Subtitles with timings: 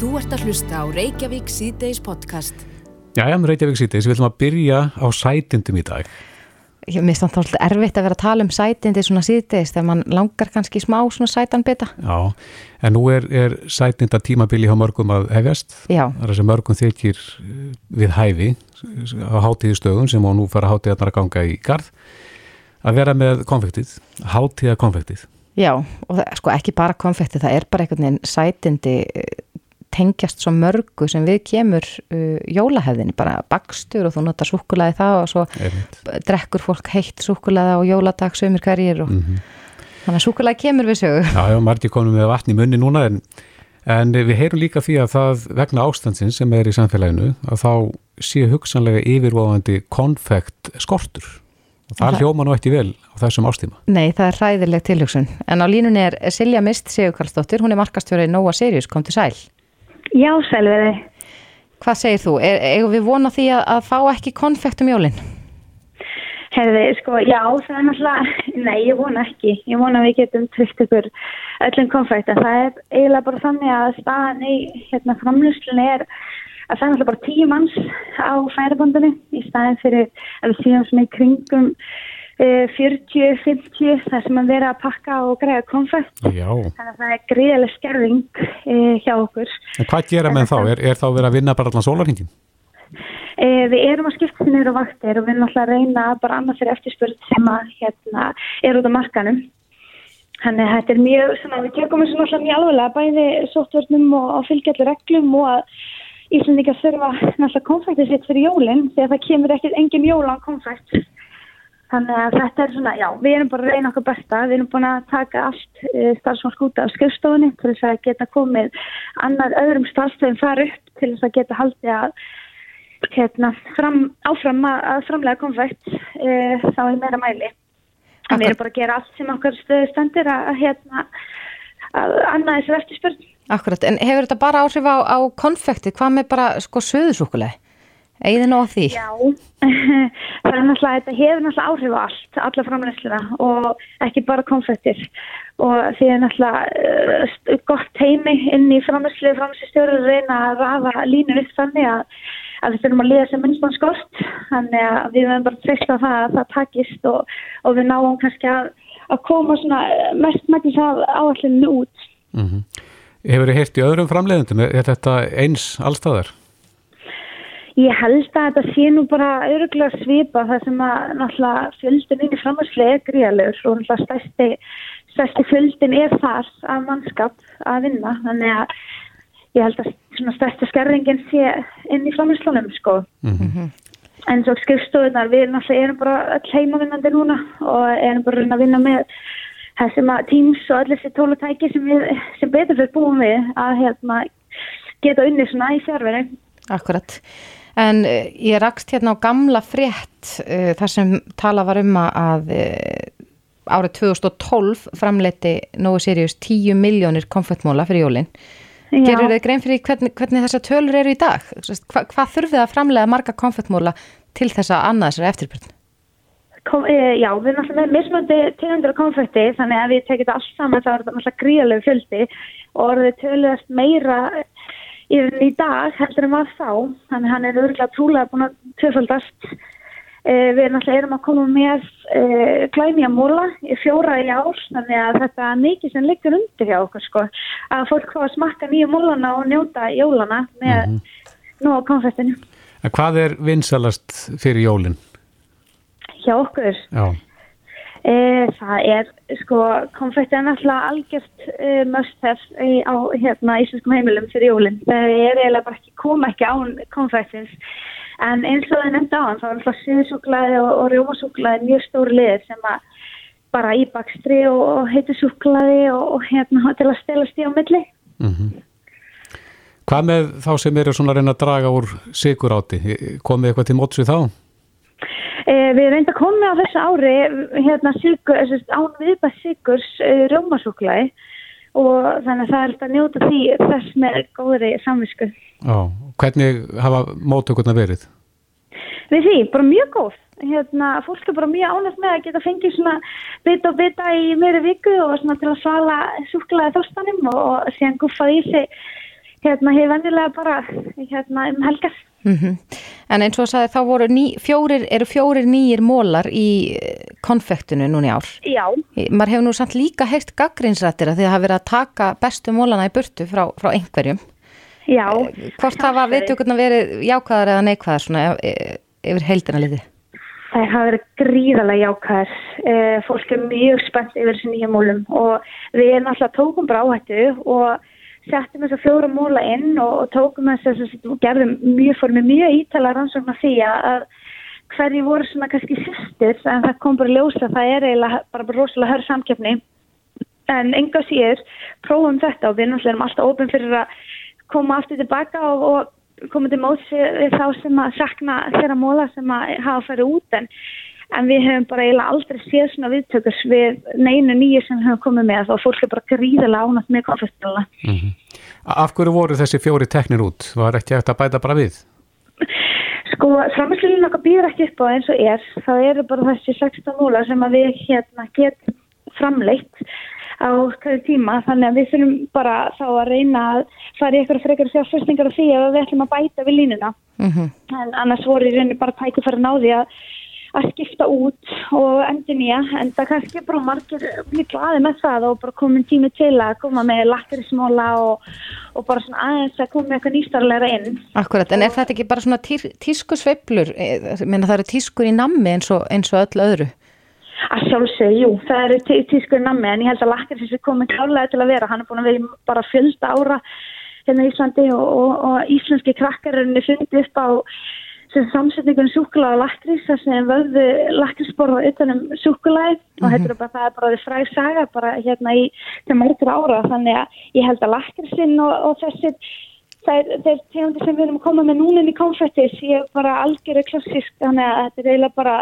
[0.00, 2.62] Þú ert að hlusta á Reykjavík síðdeis podcast.
[3.12, 6.06] Já, já, Reykjavík síðdeis, við ætlum að byrja á sætindum í dag.
[6.88, 10.00] Ég minnst þannig alltaf erfitt að vera að tala um sætindi svona síðdeis þegar mann
[10.08, 11.90] langar kannski smá svona sætanbita.
[12.00, 12.32] Já,
[12.80, 15.76] en nú er, er sætinda tímabili hjá mörgum að hefjast.
[15.92, 16.06] Já.
[16.14, 17.60] Það er þessi mörgum þykir eh,
[18.00, 18.48] við hæfi
[19.20, 21.92] á hátíðistöðum sem á nú fara hátíðarnar að ganga í garð
[22.88, 23.92] að vera með konfektið,
[24.32, 25.28] hátíða konfektið.
[25.60, 29.46] Já, og það, sko ekki bara konfektið, það er bara einhvern veginn sætindi eh,
[29.90, 35.22] tengjast svo mörgu sem við kemur uh, jólahefðinni, bara bakstur og þú notar súkulaði það
[35.22, 36.02] og svo Einmitt.
[36.28, 39.40] drekkur fólk heitt súkulaði á jóladag sömur hverjir og Mm
[40.04, 41.24] þannig að súkulaði kemur við sögu.
[41.28, 43.20] Já, já, margir komum með vatn í munni núna en,
[43.90, 47.72] en við heyrum líka því að það vegna ástandsins sem er í samfélaginu að þá
[48.30, 51.26] sé hugsanlega yfirvofandi konfekt skortur
[51.90, 53.80] og það hljóma nú ekki vel á þessum ástíma.
[53.90, 55.30] Nei, það er hræðileg tilhugsun.
[55.50, 59.34] En á línunni er Silja Mist Sigurkarlsdóttir, hún er markastjóri Nóa Sirius, kom til sæl.
[60.16, 60.94] Já, selveri.
[61.80, 62.32] Hvað segir þú?
[62.44, 65.20] Er, eigum við vona því að, að fá ekki konfekt um jólinn?
[66.50, 69.54] Herði, sko, já, það er náttúrulega, nei, ég vona ekki.
[69.70, 71.08] Ég vona að við getum tryggt ykkur
[71.68, 72.28] öllum konfekt.
[72.32, 74.56] En það er eiginlega bara þannig að staðan í
[74.90, 76.04] hérna, framlýslunni er
[76.70, 77.76] að það er náttúrulega bara tíu manns
[78.18, 80.10] á færibandinu í staðin fyrir
[80.42, 81.70] við séum svona í kringum
[82.40, 86.22] 40-50 þar sem að vera að pakka og greiða konfekt.
[86.24, 89.56] Já, Þannig að það er gríðileg skerfing uh, hjá okkur.
[89.78, 90.56] en hvað gera menn þá?
[90.72, 92.30] Er, er þá verið að vinna bara allan sólarhingin?
[93.40, 96.40] Eh, við erum að skipta niður á vaktir og við erum alltaf að reyna bara
[96.40, 98.26] annað fyrir eftirspurð sem að hérna,
[98.68, 99.38] er út á markanum.
[100.40, 103.24] Þannig að þetta er mjög, svona, við tökum þessu náttúrulega mjög alveg bæði
[103.54, 105.80] sóttvörnum og, og fylgjallir reglum og að
[106.30, 110.94] Íslandingar þurfa náttúrulega konfektið sitt fyrir jólinn því að það kemur ekkert engin jólan konfekt.
[111.90, 114.42] Þannig að þetta er svona, já, við erum bara að reyna okkur besta.
[114.46, 118.28] Við erum búin að taka allt uh, starfsfólk út af skrifstofunni til þess að geta
[118.36, 118.76] komið
[119.26, 122.14] annar öðrum starfstöðum þar upp til þess að geta haldið að
[123.16, 127.50] hérna, fram, áfram að, framlega konfekt uh, þá er meira mæli.
[128.30, 131.06] En við erum bara að gera allt sem okkar stöðu stendur að, að, hérna,
[131.98, 133.28] að annað þessar eftirspurn.
[133.50, 135.90] Akkurat, en hefur þetta bara áhrif á, á konfekti?
[135.90, 136.84] Hvað með bara sko
[138.20, 138.28] söðusúkulega?
[138.28, 138.86] Eigðin á því?
[138.94, 139.08] Já,
[140.44, 145.00] það er náttúrulega, þetta hefur náttúrulega áhrif á allt, alla framleysluna og ekki bara konfektir
[145.60, 146.60] og því er náttúrulega
[147.54, 152.04] uh, gott heimi inn í framleyslu, framleyslustjóru að reyna að rafa línur upp þannig að,
[152.64, 155.96] að við þurfum að liða sem minnstan skort, þannig að við verðum bara að treysta
[155.96, 158.70] á það að það takist og, og við náum kannski að,
[159.10, 159.82] að koma svona
[160.20, 162.08] mest mættis af áallinu út.
[162.36, 162.62] Mm
[163.20, 164.60] Hefur þið heyrt í öðrum framleiðendum?
[164.64, 166.30] Er þetta eins allstaðar?
[167.80, 172.34] Ég held að þetta sé nú bara öruglega svipa það sem að náttúrulega fjöldin inn
[172.34, 174.48] í framherslu er gríðalegur og náttúrulega stærsti,
[175.14, 178.74] stærsti fjöldin er þar af mannskap að vinna þannig að
[179.56, 181.52] ég held að svona stærsta skerðingin sé
[181.94, 183.00] inn í framherslunum sko.
[183.26, 183.70] Mm
[184.28, 188.60] En svo skrifstofunar, við náttúrulega erum bara öll heimavinnandi núna og erum bara að að
[188.60, 189.14] vinna með
[189.80, 192.04] þessum að Teams og öll þessi tólutæki sem, við,
[192.40, 194.18] sem betur fyrir búum við að hérna,
[195.00, 196.26] geta unni svona í fjárveri.
[196.68, 197.16] Akkurat.
[197.78, 202.50] En uh, ég rakst hérna á gamla frétt uh, þar sem tala var um að
[202.56, 203.10] uh,
[203.70, 208.30] árið 2012 framleiti Nói Sirius 10 miljónir konfettmóla fyrir jólinn.
[208.90, 211.44] Gerur þið grein fyrir hvernig, hvernig þessar tölur eru í dag?
[211.92, 213.92] Hva, hvað þurfið að framlega marga konfettmóla
[214.34, 215.76] til þess að annað þessari eftirbjörn?
[216.68, 220.24] Kom, e, já, við erum alltaf með mismöndi tegundur af konfetti þannig að við tekjum
[220.24, 222.26] þetta alls saman þá er þetta alltaf gríðalegu fjöldi
[222.74, 224.18] og orðið töluðast meira
[225.10, 226.70] í, í dag heldur en var þá.
[227.12, 231.88] Þannig hann er örgulega trúlega búin að töfaldast e, við alltaf erum að koma með
[232.14, 232.22] e,
[232.76, 236.78] klæmja móla í fjóra í ár þannig að þetta er mikið sem liggur undir hjá
[236.84, 237.26] okkur sko.
[237.74, 241.36] Að fólk fá að smakka nýju mólana og njóta jólana með mm -hmm.
[241.64, 242.38] nú á konfettinu
[242.88, 244.96] hvað er vinsalast fyrir jólinn?
[246.24, 246.76] hjá okkur?
[246.92, 247.04] Já,
[248.10, 248.16] E,
[248.58, 249.08] það er,
[249.42, 249.58] sko,
[249.94, 254.80] konfetti er náttúrulega algjört e, must-have í- á hérna, íslenskum heimilum fyrir jólinn.
[254.88, 257.52] Það er eiginlega bara ekki, koma ekki án konfettins.
[258.20, 261.84] En eins og það nefndi á hann, þá er alltaf síðusúklaði og, og rjómasúklaði mjög
[261.86, 262.88] stóri liðir sem að
[263.54, 267.84] bara í bakstri og, og heitusúklaði og, og hérna til að stelast í á milli.
[268.18, 268.50] mm
[269.90, 272.78] Hvað með þá sem eru svona að reyna að draga úr sigur áti?
[273.26, 274.18] Komið eitthvað til móts við þá?
[275.46, 277.14] E, við reynda að koma á þessu ári
[277.64, 281.10] hérna sigur, þessi, án viðbæð sigurs e, rjómasúklaði
[281.80, 285.28] og þannig að það er alltaf að njóta því þess með góðri samvisku.
[285.62, 285.76] Já,
[286.20, 288.08] hvernig hafa móttökurna verið?
[289.10, 290.18] Við því, bara mjög góð.
[290.40, 292.94] Hérna, fólk er bara mjög ánægt með að geta fengið svona
[293.44, 295.96] bita og bita í meiri viku og svona til að svala
[296.30, 298.78] súklaði þorstanum og, og síðan guffað í sig
[299.44, 300.56] hérna hefur vennilega bara
[300.96, 301.98] hérna um helgar.
[302.24, 302.56] Mm -hmm.
[303.08, 307.16] En eins og að sagði þá voru ný, fjórir, eru fjórir nýjir mólar í eh,
[307.20, 308.26] konfektinu núni ár.
[308.44, 308.66] Já.
[309.10, 312.16] Mar hefur nú samt líka heilt gaggrinsrættir að því að það hafi verið að taka
[312.20, 314.18] bestu mólana í burtu frá, frá einhverjum.
[314.86, 315.08] Já.
[315.60, 318.36] Hvort hafa viðtökurna verið jákvæðar eða neikvæðar svona
[319.02, 319.80] yfir heildina liði?
[320.50, 322.32] Það hafa verið gríðarlega jákvæðar.
[323.06, 327.34] Fólk er mjög spennt yfir þessu nýja mólum og við erum alltaf tókum bara áhættu
[327.44, 327.78] og
[328.28, 332.28] settum þess að fjóra móla inn og, og tókum þess að gerðum mjög fór með
[332.28, 334.06] mjög ítala rannsókn að því að
[334.76, 338.58] hverju voru svona kannski sýstir en það kom bara ljósa það er eiginlega bara, bara
[338.58, 339.54] rosalega hörð samkjöfni
[340.50, 341.40] en enga síður
[341.86, 343.96] prófum þetta og við náttúrulega erum alltaf ofin fyrir að
[344.50, 349.08] koma aftur tilbaka og, og koma til móts við þá sem að sakna þeirra móla
[349.14, 350.36] sem að hafa farið út.
[350.36, 350.48] En
[351.16, 355.28] en við hefum bara eiginlega aldrei séð svona viðtökurs við neinu nýju sem hefum komið
[355.30, 357.64] með og fólk er bara gríðilega ánætt með konfestinala.
[357.84, 358.12] Mm -hmm.
[358.84, 360.52] Af hverju voru þessi fjóri teknir út?
[360.56, 361.74] Var ekki eftir að bæta bara við?
[363.12, 365.40] Sko, framhersluðin okkar býður ekki upp á eins og er.
[365.66, 368.74] Það eru bara þessi 16 múla sem að við hérna getum
[369.18, 369.74] framleitt
[370.40, 370.48] á
[370.80, 373.60] hverju tíma þannig að við þurfum bara þá að reyna að
[373.98, 377.30] fara í eitthvað frekar fjárfæstingar af því að við ætlum að bæta við línuna mm
[377.34, 377.50] -hmm.
[377.82, 379.98] en annars voru í reyni bara tækið fyrir náði að
[380.56, 385.26] að skipta út og endur nýja en það kannski bara margir mjög glaði með það
[385.28, 388.26] og bara komin tími til að koma með lakrismóla og,
[388.74, 391.00] og bara svona aðeins að koma með eitthvað nýstarleira inn.
[391.22, 393.74] Akkurat, en er þetta ekki bara svona tí, tískusveiflur?
[394.26, 396.70] Menna það eru tískur í nammi eins og, eins og öll öðru?
[397.50, 400.64] Að sjálfsög, jú, það eru tí, tískur í nammi en ég held að lakris er
[400.66, 401.70] komin klálega til að vera.
[401.70, 403.38] Hann er búin að vera bara fjölda ára
[404.08, 407.28] hérna í Íslandi og, og, og íslenski krakkarinn er fundið upp á
[408.12, 410.64] sem samsetningun súkulega og lakrís þar sem vöðu
[410.96, 413.04] lakrísborða utanum súkulega mm -hmm.
[413.06, 415.44] og er bara, það er bara því fræg saga bara hérna í
[415.86, 416.62] þeim margur ára.
[416.70, 419.14] Þannig að ég held að lakrísinn og, og þessir
[419.86, 423.64] þeir tegundir sem við erum að koma með núnin í konfettis ég er bara algjörðu
[423.70, 424.12] klassísk.
[424.20, 425.36] Þannig að þetta er eiginlega bara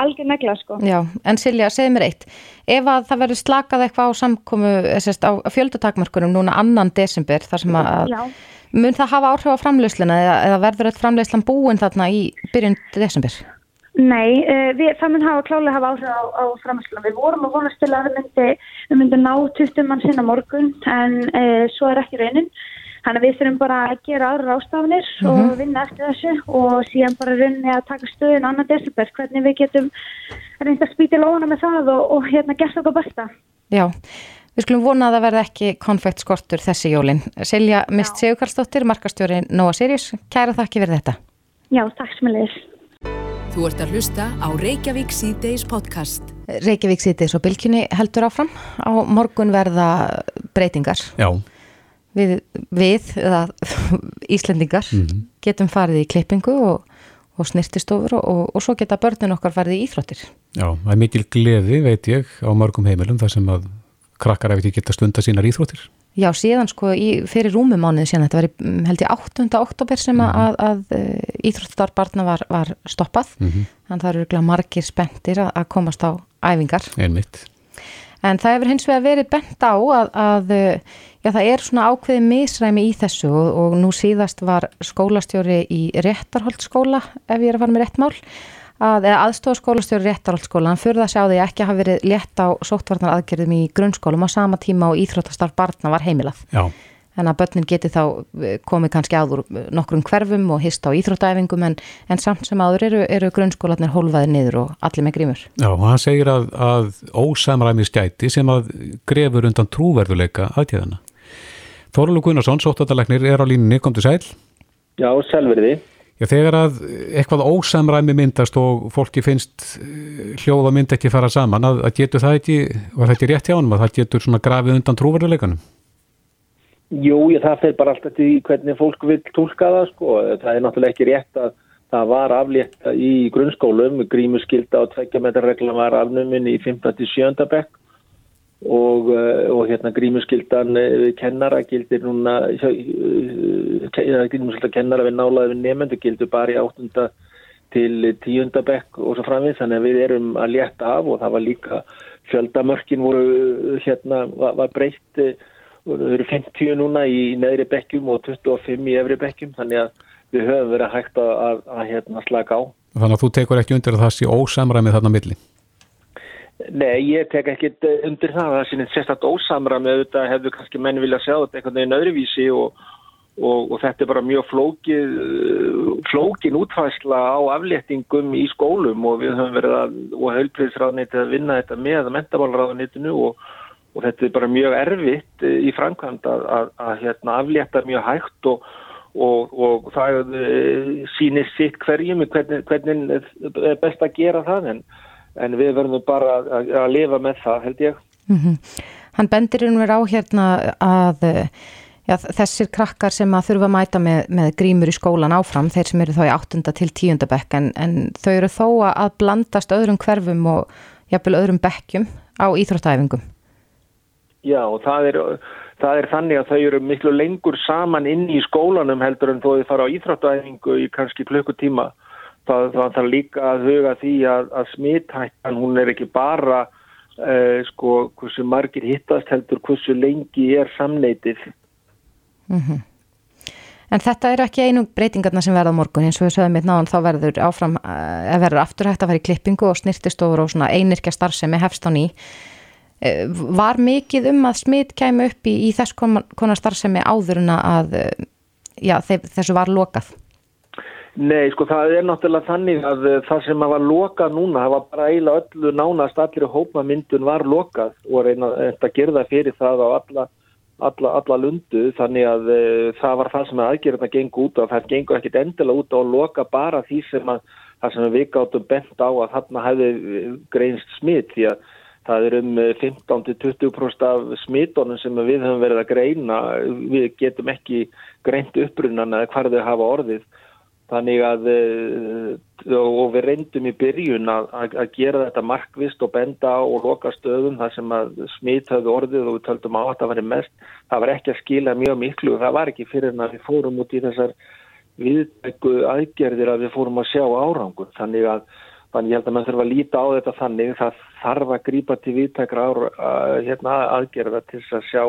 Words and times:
algjör 0.00 0.28
negla 0.30 0.56
sko. 0.60 0.78
Já, 0.86 1.02
en 1.24 1.38
Silja, 1.40 1.68
segð 1.70 1.92
mér 1.96 2.06
eitt 2.08 2.24
ef 2.70 2.88
að 2.88 3.10
það 3.10 3.22
verður 3.26 3.40
slakað 3.42 3.84
eitthvað 3.86 4.08
á 4.08 4.20
samkomu 4.22 4.72
á 4.96 5.30
fjöldutakmörkunum 5.52 6.32
núna 6.36 6.56
annan 6.56 6.92
desember 6.96 7.44
þar 7.44 7.64
sem 7.66 7.78
að 7.82 8.12
Já 8.14 8.24
Mun 8.72 8.94
það 8.96 9.10
hafa 9.12 9.32
áhrif 9.34 9.52
á 9.52 9.60
framleysluna 9.60 10.14
eða, 10.22 10.36
eða 10.48 10.60
verður 10.62 10.88
þetta 10.88 11.02
framleyslan 11.02 11.44
búin 11.44 11.80
þarna 11.80 12.06
í 12.08 12.22
byrjun 12.54 12.78
desember? 12.94 13.34
Nei, 14.00 14.40
uh, 14.48 14.70
við, 14.78 14.94
það 15.00 15.12
mun 15.12 15.26
hafa 15.26 15.42
klálega 15.48 15.74
hafa 15.74 15.90
áhrif 15.92 16.08
á, 16.08 16.22
á 16.40 16.44
framleysluna. 16.62 17.02
Við 17.04 17.18
vorum 17.18 17.44
að 17.44 17.58
vonast 17.58 17.82
til 17.82 17.90
að 17.92 18.08
við 18.08 18.16
myndum 18.16 19.02
myndi 19.02 19.18
ná 19.20 19.34
20 19.58 19.88
mann 19.90 20.04
sinna 20.04 20.24
morgun 20.24 20.72
en 20.88 21.18
uh, 21.28 21.66
svo 21.76 21.92
er 21.92 22.00
ekki 22.00 22.22
raunin. 22.22 22.48
Þannig 23.02 23.18
að 23.18 23.24
við 23.26 23.38
þurfum 23.38 23.56
bara 23.58 23.78
að 23.90 24.02
gera 24.06 24.28
aðra 24.32 24.56
ástafinir 24.56 25.06
mm 25.06 25.24
-hmm. 25.26 25.30
og 25.30 25.38
mhm. 25.38 25.56
vinna 25.58 25.82
eftir 25.86 26.04
þessu 26.06 26.34
og 26.46 26.74
síðan 26.90 27.16
bara 27.18 27.38
rauninni 27.38 27.72
að 27.74 27.88
taka 27.88 28.10
stöðun 28.12 28.46
annan 28.50 28.68
desember. 28.68 29.10
Hvernig 29.16 29.46
við 29.48 29.56
getum 29.62 29.90
reynda 30.60 30.86
að 30.86 30.92
spýta 30.94 31.18
lóna 31.18 31.46
með 31.50 31.64
það 31.64 31.90
og, 31.96 32.02
og 32.16 32.30
hérna 32.30 32.54
gert 32.54 32.78
okkur 32.78 32.94
besta. 33.00 33.28
Já. 33.72 33.90
Við 34.52 34.66
skulum 34.66 34.84
vona 34.84 35.08
að 35.08 35.14
það 35.16 35.24
verði 35.24 35.40
ekki 35.46 35.68
konfektskortur 35.80 36.60
þessi 36.60 36.90
jólinn. 36.92 37.22
Silja 37.40 37.86
Mist 37.88 38.20
Sigurkarlsdóttir, 38.20 38.84
markastjóri 38.84 39.38
Nova 39.48 39.72
Sirius, 39.72 40.10
kæra 40.28 40.52
þakki 40.52 40.82
verið 40.82 41.00
þetta. 41.00 41.14
Já, 41.72 41.82
takk 41.96 42.12
sem 42.18 42.28
að 42.28 42.36
leiðis. 42.36 42.58
Þú 43.52 43.64
ert 43.68 43.80
að 43.84 43.90
hlusta 43.92 44.26
á 44.40 44.48
Reykjavík 44.60 45.10
C-Days 45.12 45.64
podcast. 45.68 46.34
Reykjavík 46.64 47.00
C-Days 47.00 47.34
og 47.36 47.42
Bilkynni 47.44 47.86
heldur 47.96 48.28
áfram. 48.28 48.48
Á 48.80 48.92
morgun 49.08 49.52
verða 49.52 49.88
breytingar. 50.52 51.00
Já. 51.16 51.32
Við, 52.12 52.40
við 52.70 53.12
eða 53.16 53.46
Íslendingar, 54.36 54.86
mm 54.92 55.06
-hmm. 55.06 55.22
getum 55.40 55.68
farið 55.72 56.02
í 56.02 56.08
klippingu 56.08 56.52
og, 56.52 56.84
og 57.38 57.46
snirtistofur 57.48 58.14
og, 58.18 58.24
og, 58.24 58.42
og 58.54 58.62
svo 58.62 58.74
geta 58.76 59.00
börnun 59.00 59.32
okkar 59.32 59.52
farið 59.52 59.78
í 59.78 59.86
íþróttir. 59.86 60.26
Já, 60.52 60.76
það 60.84 60.92
er 60.92 61.00
mikil 61.00 61.24
gleði, 61.24 61.80
veit 61.80 62.08
ég, 62.08 62.26
á 62.44 62.50
morgum 62.52 62.86
heimilum 62.86 63.18
þar 63.18 63.30
sem 63.30 63.48
að 63.48 63.64
krakkar 64.22 64.52
ef 64.52 64.62
ekki 64.62 64.78
geta 64.78 64.92
stunda 64.92 65.24
sínar 65.24 65.48
íþróttir? 65.48 65.88
Já, 66.12 66.28
síðan 66.36 66.68
sko 66.68 66.90
í, 66.92 67.22
fyrir 67.24 67.54
rúmumánuði 67.54 68.10
síðan, 68.10 68.26
þetta 68.26 68.38
var 68.38 68.46
í, 68.46 68.50
held 68.90 69.04
ég 69.04 69.14
8. 69.14 69.46
oktober 69.62 70.00
sem 70.00 70.18
mm 70.18 70.26
-hmm. 70.26 70.42
að, 70.42 70.58
að 70.68 70.98
eh, 70.98 71.38
íþróttarbarna 71.48 72.26
var, 72.26 72.44
var 72.52 72.74
stoppað, 72.84 73.32
mm 73.38 73.48
-hmm. 73.48 73.70
þannig 73.88 74.04
að 74.04 74.12
það 74.12 74.20
eru 74.20 74.42
margir 74.42 74.84
spendir 74.84 75.40
að, 75.40 75.50
að 75.56 75.68
komast 75.68 76.04
á 76.04 76.20
æfingar. 76.44 76.84
Einmitt. 76.98 77.46
En 78.22 78.38
það 78.38 78.54
hefur 78.54 78.70
hins 78.70 78.86
vegar 78.86 79.02
verið 79.02 79.30
bent 79.30 79.64
á 79.64 79.74
að, 79.74 80.10
að 80.12 80.50
eh, 80.50 80.80
já, 81.22 81.30
það 81.30 81.50
er 81.52 81.64
svona 81.66 81.88
ákveði 81.92 82.24
misræmi 82.26 82.86
í 82.90 82.96
þessu 82.98 83.30
og, 83.30 83.52
og 83.64 83.76
nú 83.80 83.92
síðast 83.94 84.42
var 84.46 84.68
skólastjóri 84.84 85.62
í 85.70 85.84
réttarholtskóla, 86.04 87.02
ef 87.26 87.38
ég 87.38 87.52
er 87.52 87.58
að 87.58 87.64
fara 87.64 87.76
með 87.76 87.86
réttmál, 87.86 88.12
að 88.82 89.08
aðstofskólastjóri 89.14 90.08
réttarhaldsskóla 90.10 90.72
hann 90.72 90.80
fyrir 90.80 91.04
að 91.04 91.12
sjá 91.14 91.20
því 91.24 91.42
ekki 91.44 91.66
hafa 91.66 91.80
verið 91.82 92.08
létt 92.08 92.42
á 92.42 92.48
sóttvarnar 92.66 93.18
aðgerðum 93.18 93.58
í 93.58 93.66
grunnskólum 93.74 94.26
á 94.26 94.28
sama 94.32 94.58
tíma 94.60 94.90
og 94.90 95.02
íþróttastarf 95.02 95.54
barna 95.58 95.92
var 95.92 96.02
heimilað. 96.06 96.42
Já. 96.50 96.66
En 97.20 97.28
að 97.28 97.42
börnin 97.42 97.66
geti 97.68 97.90
þá 97.92 98.02
eh, 98.40 98.54
komið 98.64 98.94
kannski 98.94 99.18
áður 99.20 99.42
nokkrum 99.74 100.00
hverfum 100.08 100.46
og 100.54 100.62
hist 100.64 100.86
á 100.88 100.96
íþróttaæfingum 100.96 101.66
en, 101.66 101.76
en 102.08 102.22
samt 102.22 102.48
sem 102.48 102.60
áður 102.64 102.86
eru, 102.88 103.02
eru 103.04 103.28
grunnskólanir 103.36 103.92
hólfaðir 103.92 104.32
niður 104.32 104.58
og 104.62 104.70
allir 104.80 105.04
með 105.04 105.16
grímur. 105.18 105.42
Já, 105.60 105.68
og 105.68 105.84
hann 105.84 106.00
segir 106.00 106.32
að, 106.32 106.48
að 106.56 106.88
ósamræmi 107.12 107.84
skæti 107.84 108.32
sem 108.32 108.48
að 108.48 108.72
grefur 109.08 109.50
undan 109.50 109.68
trúverðuleika 109.68 110.48
aðtíðana. 110.56 111.02
Þorlu 111.92 112.22
Gunnarsson, 112.24 112.60
sóttvartalegnir, 112.62 113.24
er 113.28 113.42
á 113.42 113.46
línunni, 113.46 113.76
kom 113.82 113.92
til 113.92 114.06
sæl. 114.06 114.22
Já, 115.00 115.10
selveriði. 115.28 115.74
Já, 116.20 116.26
þegar 116.30 116.56
að 116.56 116.78
eitthvað 117.18 117.42
ósamræmi 117.50 118.14
myndast 118.16 118.56
og 118.60 118.86
fólki 118.94 119.24
finnst 119.24 119.64
eh, 119.80 120.32
hljóða 120.40 120.72
mynd 120.72 120.94
ekki 120.96 121.10
fara 121.12 121.28
saman, 121.32 121.66
að, 121.68 121.82
að 121.88 121.96
getur 121.98 122.22
það 122.22 122.38
ekki, 122.38 122.56
var 122.96 123.12
þetta 123.12 123.28
rétt 123.32 123.50
hjá 123.50 123.56
hann, 123.58 123.68
að 123.74 123.84
það 123.84 123.96
getur 123.98 124.24
svona 124.24 124.40
grafið 124.44 124.78
undan 124.78 125.00
trúverðuleikanum? 125.00 125.60
Jú, 126.92 127.18
ég, 127.32 127.42
það 127.44 127.60
fyrir 127.64 127.76
bara 127.80 127.94
alltaf 127.96 128.16
til 128.16 128.30
hvernig 128.46 128.78
fólk 128.80 129.06
vil 129.08 129.20
tólka 129.32 129.70
það, 129.76 129.90
sko. 129.92 130.16
Það 130.44 130.54
er 130.54 130.64
náttúrulega 130.64 130.94
ekki 130.96 131.08
rétt 131.08 131.40
að 131.40 131.54
það 131.92 132.08
var 132.14 132.36
aflétt 132.38 132.90
í 132.96 133.12
grunnskólum, 133.32 134.00
grímuskylda 134.12 134.86
og 134.86 134.92
tveggjametarregla 134.94 135.76
var 135.76 135.96
afnuminn 136.00 136.48
í 136.48 136.56
57. 136.64 137.48
bekk 137.52 137.81
og, 138.62 139.10
eh, 139.10 139.50
og 139.50 139.66
hérna 139.70 139.92
grímuskyldan 139.94 140.76
eh, 140.78 141.12
kennara 141.18 141.62
gildir 141.66 142.02
núna 142.04 142.34
eh, 142.52 144.28
grímuskyldan 144.30 144.74
kennara 144.74 145.06
við 145.08 145.18
nálaði 145.18 145.54
við 145.54 145.62
nefndu 145.62 146.00
gildur 146.02 146.30
bara 146.30 146.52
í 146.52 146.60
áttunda 146.60 147.08
til 147.72 148.12
tíundabekk 148.22 148.98
og 149.00 149.16
svo 149.16 149.24
framvið 149.26 149.58
þannig 149.58 149.80
að 149.80 149.86
við 149.88 150.02
erum 150.06 150.34
að 150.36 150.52
létta 150.56 150.84
af 150.98 151.08
og 151.08 151.20
það 151.22 151.34
var 151.34 151.46
líka 151.46 151.82
fjöldamörkin 152.30 153.02
voru 153.02 153.78
hérna 153.82 154.26
var, 154.28 154.54
var 154.60 154.68
breytt 154.74 155.24
þau 155.86 156.12
eru 156.14 156.26
50 156.28 156.76
núna 156.78 157.04
í 157.10 157.34
neðri 157.38 157.66
bekkjum 157.70 158.10
og 158.12 158.22
25 158.28 158.90
í 158.90 158.98
efri 159.00 159.18
bekkjum. 159.18 159.54
Þannig 159.56 159.80
að 159.84 160.04
við 160.32 160.46
höfum 160.48 160.74
verið 160.76 160.94
hægt 160.96 161.18
að, 161.20 161.32
að, 161.46 161.64
að 161.76 161.90
hérna 161.90 162.26
slaka 162.28 162.58
á. 162.58 162.62
Þannig 162.92 163.16
að 163.16 163.24
þú 163.24 163.32
tekur 163.38 163.62
ekki 163.62 163.76
undir 163.76 163.96
að 163.96 164.04
það 164.04 164.14
sé 164.18 164.28
ósamræmið 164.30 164.98
þarna 164.98 165.12
milli 165.16 165.38
Nei, 166.70 167.02
ég 167.10 167.28
tek 167.32 167.48
ekki 167.50 167.72
undir 168.06 168.32
það. 168.34 168.56
Það 168.56 168.66
sínir 168.70 168.90
sérstaklega 168.92 169.36
ósamra 169.36 169.78
með 169.82 170.04
þetta 170.04 170.26
hefðu 170.30 170.52
kannski 170.54 170.80
menn 170.82 171.00
vilja 171.02 171.20
sjá 171.24 171.34
þetta 171.34 171.58
einhvern 171.58 171.78
veginn 171.78 171.96
öðruvísi 171.96 172.46
og, 172.54 172.84
og, 173.40 173.72
og 173.72 173.80
þetta 173.82 174.04
er 174.04 174.10
bara 174.12 174.24
mjög 174.26 174.46
flókin, 174.50 175.16
flókin 176.10 176.58
útfæsla 176.60 177.18
á 177.18 177.40
afléttingum 177.56 178.36
í 178.38 178.44
skólum 178.52 179.08
og 179.08 179.18
við 179.24 179.34
höfum 179.38 179.58
verið 179.58 179.76
að, 179.80 179.98
og 180.18 180.38
höflpriðsraðnitið 180.38 181.24
að 181.24 181.34
vinna 181.34 181.58
þetta 181.62 181.80
með 181.88 182.12
mentabálraðnitinu 182.18 183.16
og, 183.26 183.44
og 183.92 184.06
þetta 184.06 184.28
er 184.28 184.34
bara 184.38 184.52
mjög 184.52 184.78
erfitt 184.78 185.46
í 185.48 185.76
framkvæmd 185.76 186.32
að, 186.34 186.48
að, 186.58 186.72
að 186.86 187.06
hérna, 187.06 187.38
aflétta 187.40 187.86
mjög 187.88 188.08
hægt 188.10 188.50
og, 188.52 188.68
og 189.12 189.88
það 189.92 190.36
sýnir 191.18 191.48
sitt 191.56 191.80
hverjum 191.82 192.22
hvernig, 192.24 192.62
hvernig 192.68 193.16
er 193.18 193.80
best 193.82 194.04
að 194.04 194.14
gera 194.16 194.44
það 194.46 194.70
en, 194.76 194.84
en 195.36 195.56
við 195.58 195.74
verðum 195.76 196.02
bara 196.06 196.40
að 196.84 196.90
lifa 196.92 197.20
með 197.22 197.44
það 197.44 197.62
held 197.68 197.80
ég. 197.80 198.02
Mm 198.28 198.38
-hmm. 198.38 198.82
Hann 199.12 199.28
bendir 199.28 199.64
um 199.68 199.78
verið 199.78 199.96
á 199.96 200.00
hérna 200.08 200.44
að 200.80 201.24
já, 202.08 202.16
þessir 202.16 202.70
krakkar 202.72 203.14
sem 203.14 203.34
að 203.34 203.48
þurfa 203.50 203.68
að 203.68 203.74
mæta 203.76 203.98
með, 204.02 204.22
með 204.28 204.54
grímur 204.56 204.88
í 204.88 204.96
skólan 204.96 205.34
áfram, 205.36 205.70
þeir 205.72 205.90
sem 205.90 206.00
eru 206.00 206.16
þá 206.16 206.24
í 206.26 206.32
8. 206.34 206.72
til 206.72 206.90
10. 206.90 207.26
bekk 207.30 207.58
en, 207.58 207.72
en 207.76 208.10
þau 208.18 208.32
eru 208.32 208.48
þó 208.48 208.68
að 208.90 209.10
blandast 209.22 209.74
öðrum 209.74 210.00
hverfum 210.02 210.46
og 210.46 210.72
jafnvel 211.12 211.38
öðrum 211.38 211.60
bekkjum 211.62 212.06
á 212.40 212.46
íþróttæfingum. 212.56 213.22
Já 214.42 214.64
og 214.66 214.80
það 214.82 215.08
er, 215.12 215.18
það 215.82 215.98
er 216.00 216.08
þannig 216.10 216.40
að 216.40 216.48
þau 216.50 216.60
eru 216.66 216.80
miklu 216.82 217.12
lengur 217.14 217.58
saman 217.66 218.08
inn 218.10 218.26
í 218.32 218.40
skólanum 218.48 219.04
heldur 219.04 219.30
en 219.30 219.42
þó 219.44 219.52
þau 219.60 219.68
fara 219.68 219.86
á 219.86 219.92
íþróttæfingu 219.92 220.78
í 220.82 220.88
kannski 220.90 221.26
klukkutíma. 221.28 221.92
Það, 222.42 222.68
það 222.74 222.94
þarf 222.94 223.10
líka 223.10 223.42
að 223.46 223.66
huga 223.68 223.90
því 224.00 224.14
að, 224.26 224.46
að 224.58 224.70
smithættan 224.74 225.58
hún 225.62 225.76
er 225.78 225.92
ekki 225.92 226.08
bara 226.10 226.64
uh, 226.66 227.58
sko 227.68 227.92
hversu 228.18 228.42
margir 228.42 228.82
hittast 228.82 229.30
heldur 229.30 229.60
hversu 229.62 229.94
lengi 229.94 230.48
er 230.58 230.72
samneitið 230.78 231.38
Mm 232.52 232.58
-hmm. 232.58 232.80
En 233.92 234.00
þetta 234.00 234.30
eru 234.32 234.44
ekki 234.46 234.62
einu 234.62 234.86
breytingarna 234.96 235.40
sem 235.44 235.54
verða 235.54 235.72
morgun 235.76 236.04
eins 236.04 236.20
og 236.20 236.26
við 236.26 236.34
sögum 236.36 236.54
mitt 236.56 236.64
náðan 236.64 236.88
þá 236.88 236.98
verður 237.06 237.40
áfram 237.44 237.74
að 237.84 238.40
verður 238.40 238.62
afturhægt 238.62 239.02
að 239.02 239.10
vera 239.10 239.20
í 239.20 239.26
klippingu 239.26 239.68
og 239.68 239.76
snirtistofur 239.76 240.40
og 240.40 240.50
svona 240.50 240.70
einirkja 240.72 241.12
starfsemi 241.12 241.60
hefst 241.60 241.86
á 241.86 241.90
ný. 241.92 242.10
Eh, 243.02 243.28
var 243.28 243.76
mikið 243.76 244.30
um 244.30 244.46
að 244.48 244.60
smitt 244.62 244.94
kæmu 244.96 245.26
upp 245.28 245.46
í, 245.46 245.68
í 245.68 245.72
þess 245.76 245.92
konar 246.36 246.56
starfsemi 246.56 247.04
áður 247.04 247.42
en 247.42 247.50
að 247.50 247.94
eh, 248.00 248.24
já, 248.80 248.96
þessu 249.04 249.52
var 249.54 249.68
lokað? 249.68 250.08
Nei, 251.20 251.50
sko 251.52 251.66
það 251.68 251.96
er 251.98 252.06
náttúrulega 252.08 252.48
þannig 252.48 252.84
að 252.88 253.08
eh, 253.10 253.18
það 253.26 253.42
sem 253.44 253.64
var 253.68 253.82
lokað 253.84 254.36
núna, 254.36 254.62
það 254.62 254.74
var 254.74 254.84
bara 254.94 255.08
eiginlega 255.10 255.42
öllu 255.42 255.72
nánast 255.76 256.20
allir 256.22 256.46
hópamyndun 256.54 257.26
var 257.28 257.44
lokað 257.44 257.92
og 258.08 258.24
reyna 258.24 258.48
að 258.72 258.94
gerða 258.96 259.26
fyrir 259.28 259.58
það 259.58 259.84
á 259.84 259.88
alla 259.98 260.28
alla, 260.82 261.12
alla 261.20 261.38
lundu. 261.38 261.90
Þannig 261.98 262.28
að 262.28 262.48
e, 262.52 262.62
það 263.00 263.18
var 263.20 263.30
það 263.34 263.44
sem 263.50 263.62
aðgerðina 263.66 264.10
gengur 264.14 264.48
út 264.48 264.58
á. 264.58 264.64
Það 264.72 264.88
gengur 264.94 265.18
ekkit 265.18 265.38
endilega 265.42 265.84
út 265.84 265.96
að 265.98 266.10
loka 266.16 266.46
bara 266.48 266.82
því 266.88 267.02
sem 267.10 267.30
að 267.32 267.44
það 267.82 267.94
sem 267.94 268.10
við 268.16 268.26
gáttum 268.34 268.66
bent 268.70 268.98
á 269.02 269.10
að 269.10 269.30
þarna 269.36 269.64
hefði 269.68 269.88
eh, 269.92 270.34
greinst 270.54 270.98
smitt 270.98 271.32
því 271.34 271.48
að 271.52 271.64
það 272.06 272.24
er 272.26 272.36
um 272.40 272.52
15-20% 272.82 274.04
eh, 274.06 274.12
af 274.12 274.44
smittónum 274.46 275.00
sem 275.02 275.18
við 275.22 275.44
höfum 275.44 275.62
verið 275.62 275.82
að 275.82 275.90
greina. 275.92 276.38
Við 276.94 277.10
getum 277.20 277.52
ekki 277.52 277.84
greint 278.26 278.62
uppbrunnan 278.64 279.18
eða 279.18 279.30
hvar 279.34 279.50
þau 279.52 279.60
hafa 279.66 279.90
orðið 279.98 280.24
Þannig 280.92 281.22
að 281.24 281.46
eh, 281.48 282.76
og 282.76 283.14
við 283.14 283.24
reyndum 283.24 283.68
í 283.70 283.72
byrjun 283.80 284.28
að, 284.28 284.50
að 284.52 284.90
gera 284.96 285.22
þetta 285.26 285.44
markvist 285.48 286.02
og 286.04 286.12
benda 286.12 286.56
og 286.62 286.84
loka 286.86 287.12
stöðum 287.16 287.56
þar 287.60 287.72
sem 287.76 287.94
að 287.96 288.10
smít 288.36 288.72
höfðu 288.72 288.92
orðið 288.92 289.30
og 289.30 289.38
við 289.38 289.46
töldum 289.46 289.78
á 289.80 289.82
að 289.82 289.94
það 290.02 290.12
var 290.12 290.22
mest. 290.34 290.52
Það 290.92 291.04
var 291.04 291.14
ekki 291.14 291.32
að 291.32 291.40
skila 291.40 291.78
mjög 291.80 292.02
miklu 292.02 292.34
og 292.34 292.42
það 292.44 292.58
var 292.58 292.72
ekki 292.72 292.88
fyrir 292.92 293.14
en 293.14 293.24
að 293.24 293.38
við 293.38 293.46
fórum 293.48 293.80
út 293.82 293.96
í 293.96 294.02
þessar 294.04 294.36
viðbæku 295.02 295.72
aðgerðir 295.94 296.52
að 296.52 296.66
við 296.66 296.74
fórum 296.76 297.00
að 297.00 297.10
sjá 297.14 297.24
árangur. 297.24 297.92
Þannig 297.96 298.28
að 298.28 298.44
þannig 298.92 299.14
ég 299.14 299.16
held 299.16 299.28
að 299.30 299.36
mann 299.36 299.46
þurfa 299.46 299.64
að 299.64 299.72
líta 299.72 300.00
á 300.04 300.06
þetta 300.12 300.32
þannig 300.38 300.74
það 300.76 301.04
þarf 301.22 301.52
að 301.56 301.62
grípa 301.68 301.96
til 302.04 302.12
viðtækra 302.18 302.64
hérna, 303.46 303.76
aðgerða 303.96 304.42
til 304.52 304.60
að 304.68 304.90
sjá 304.90 305.04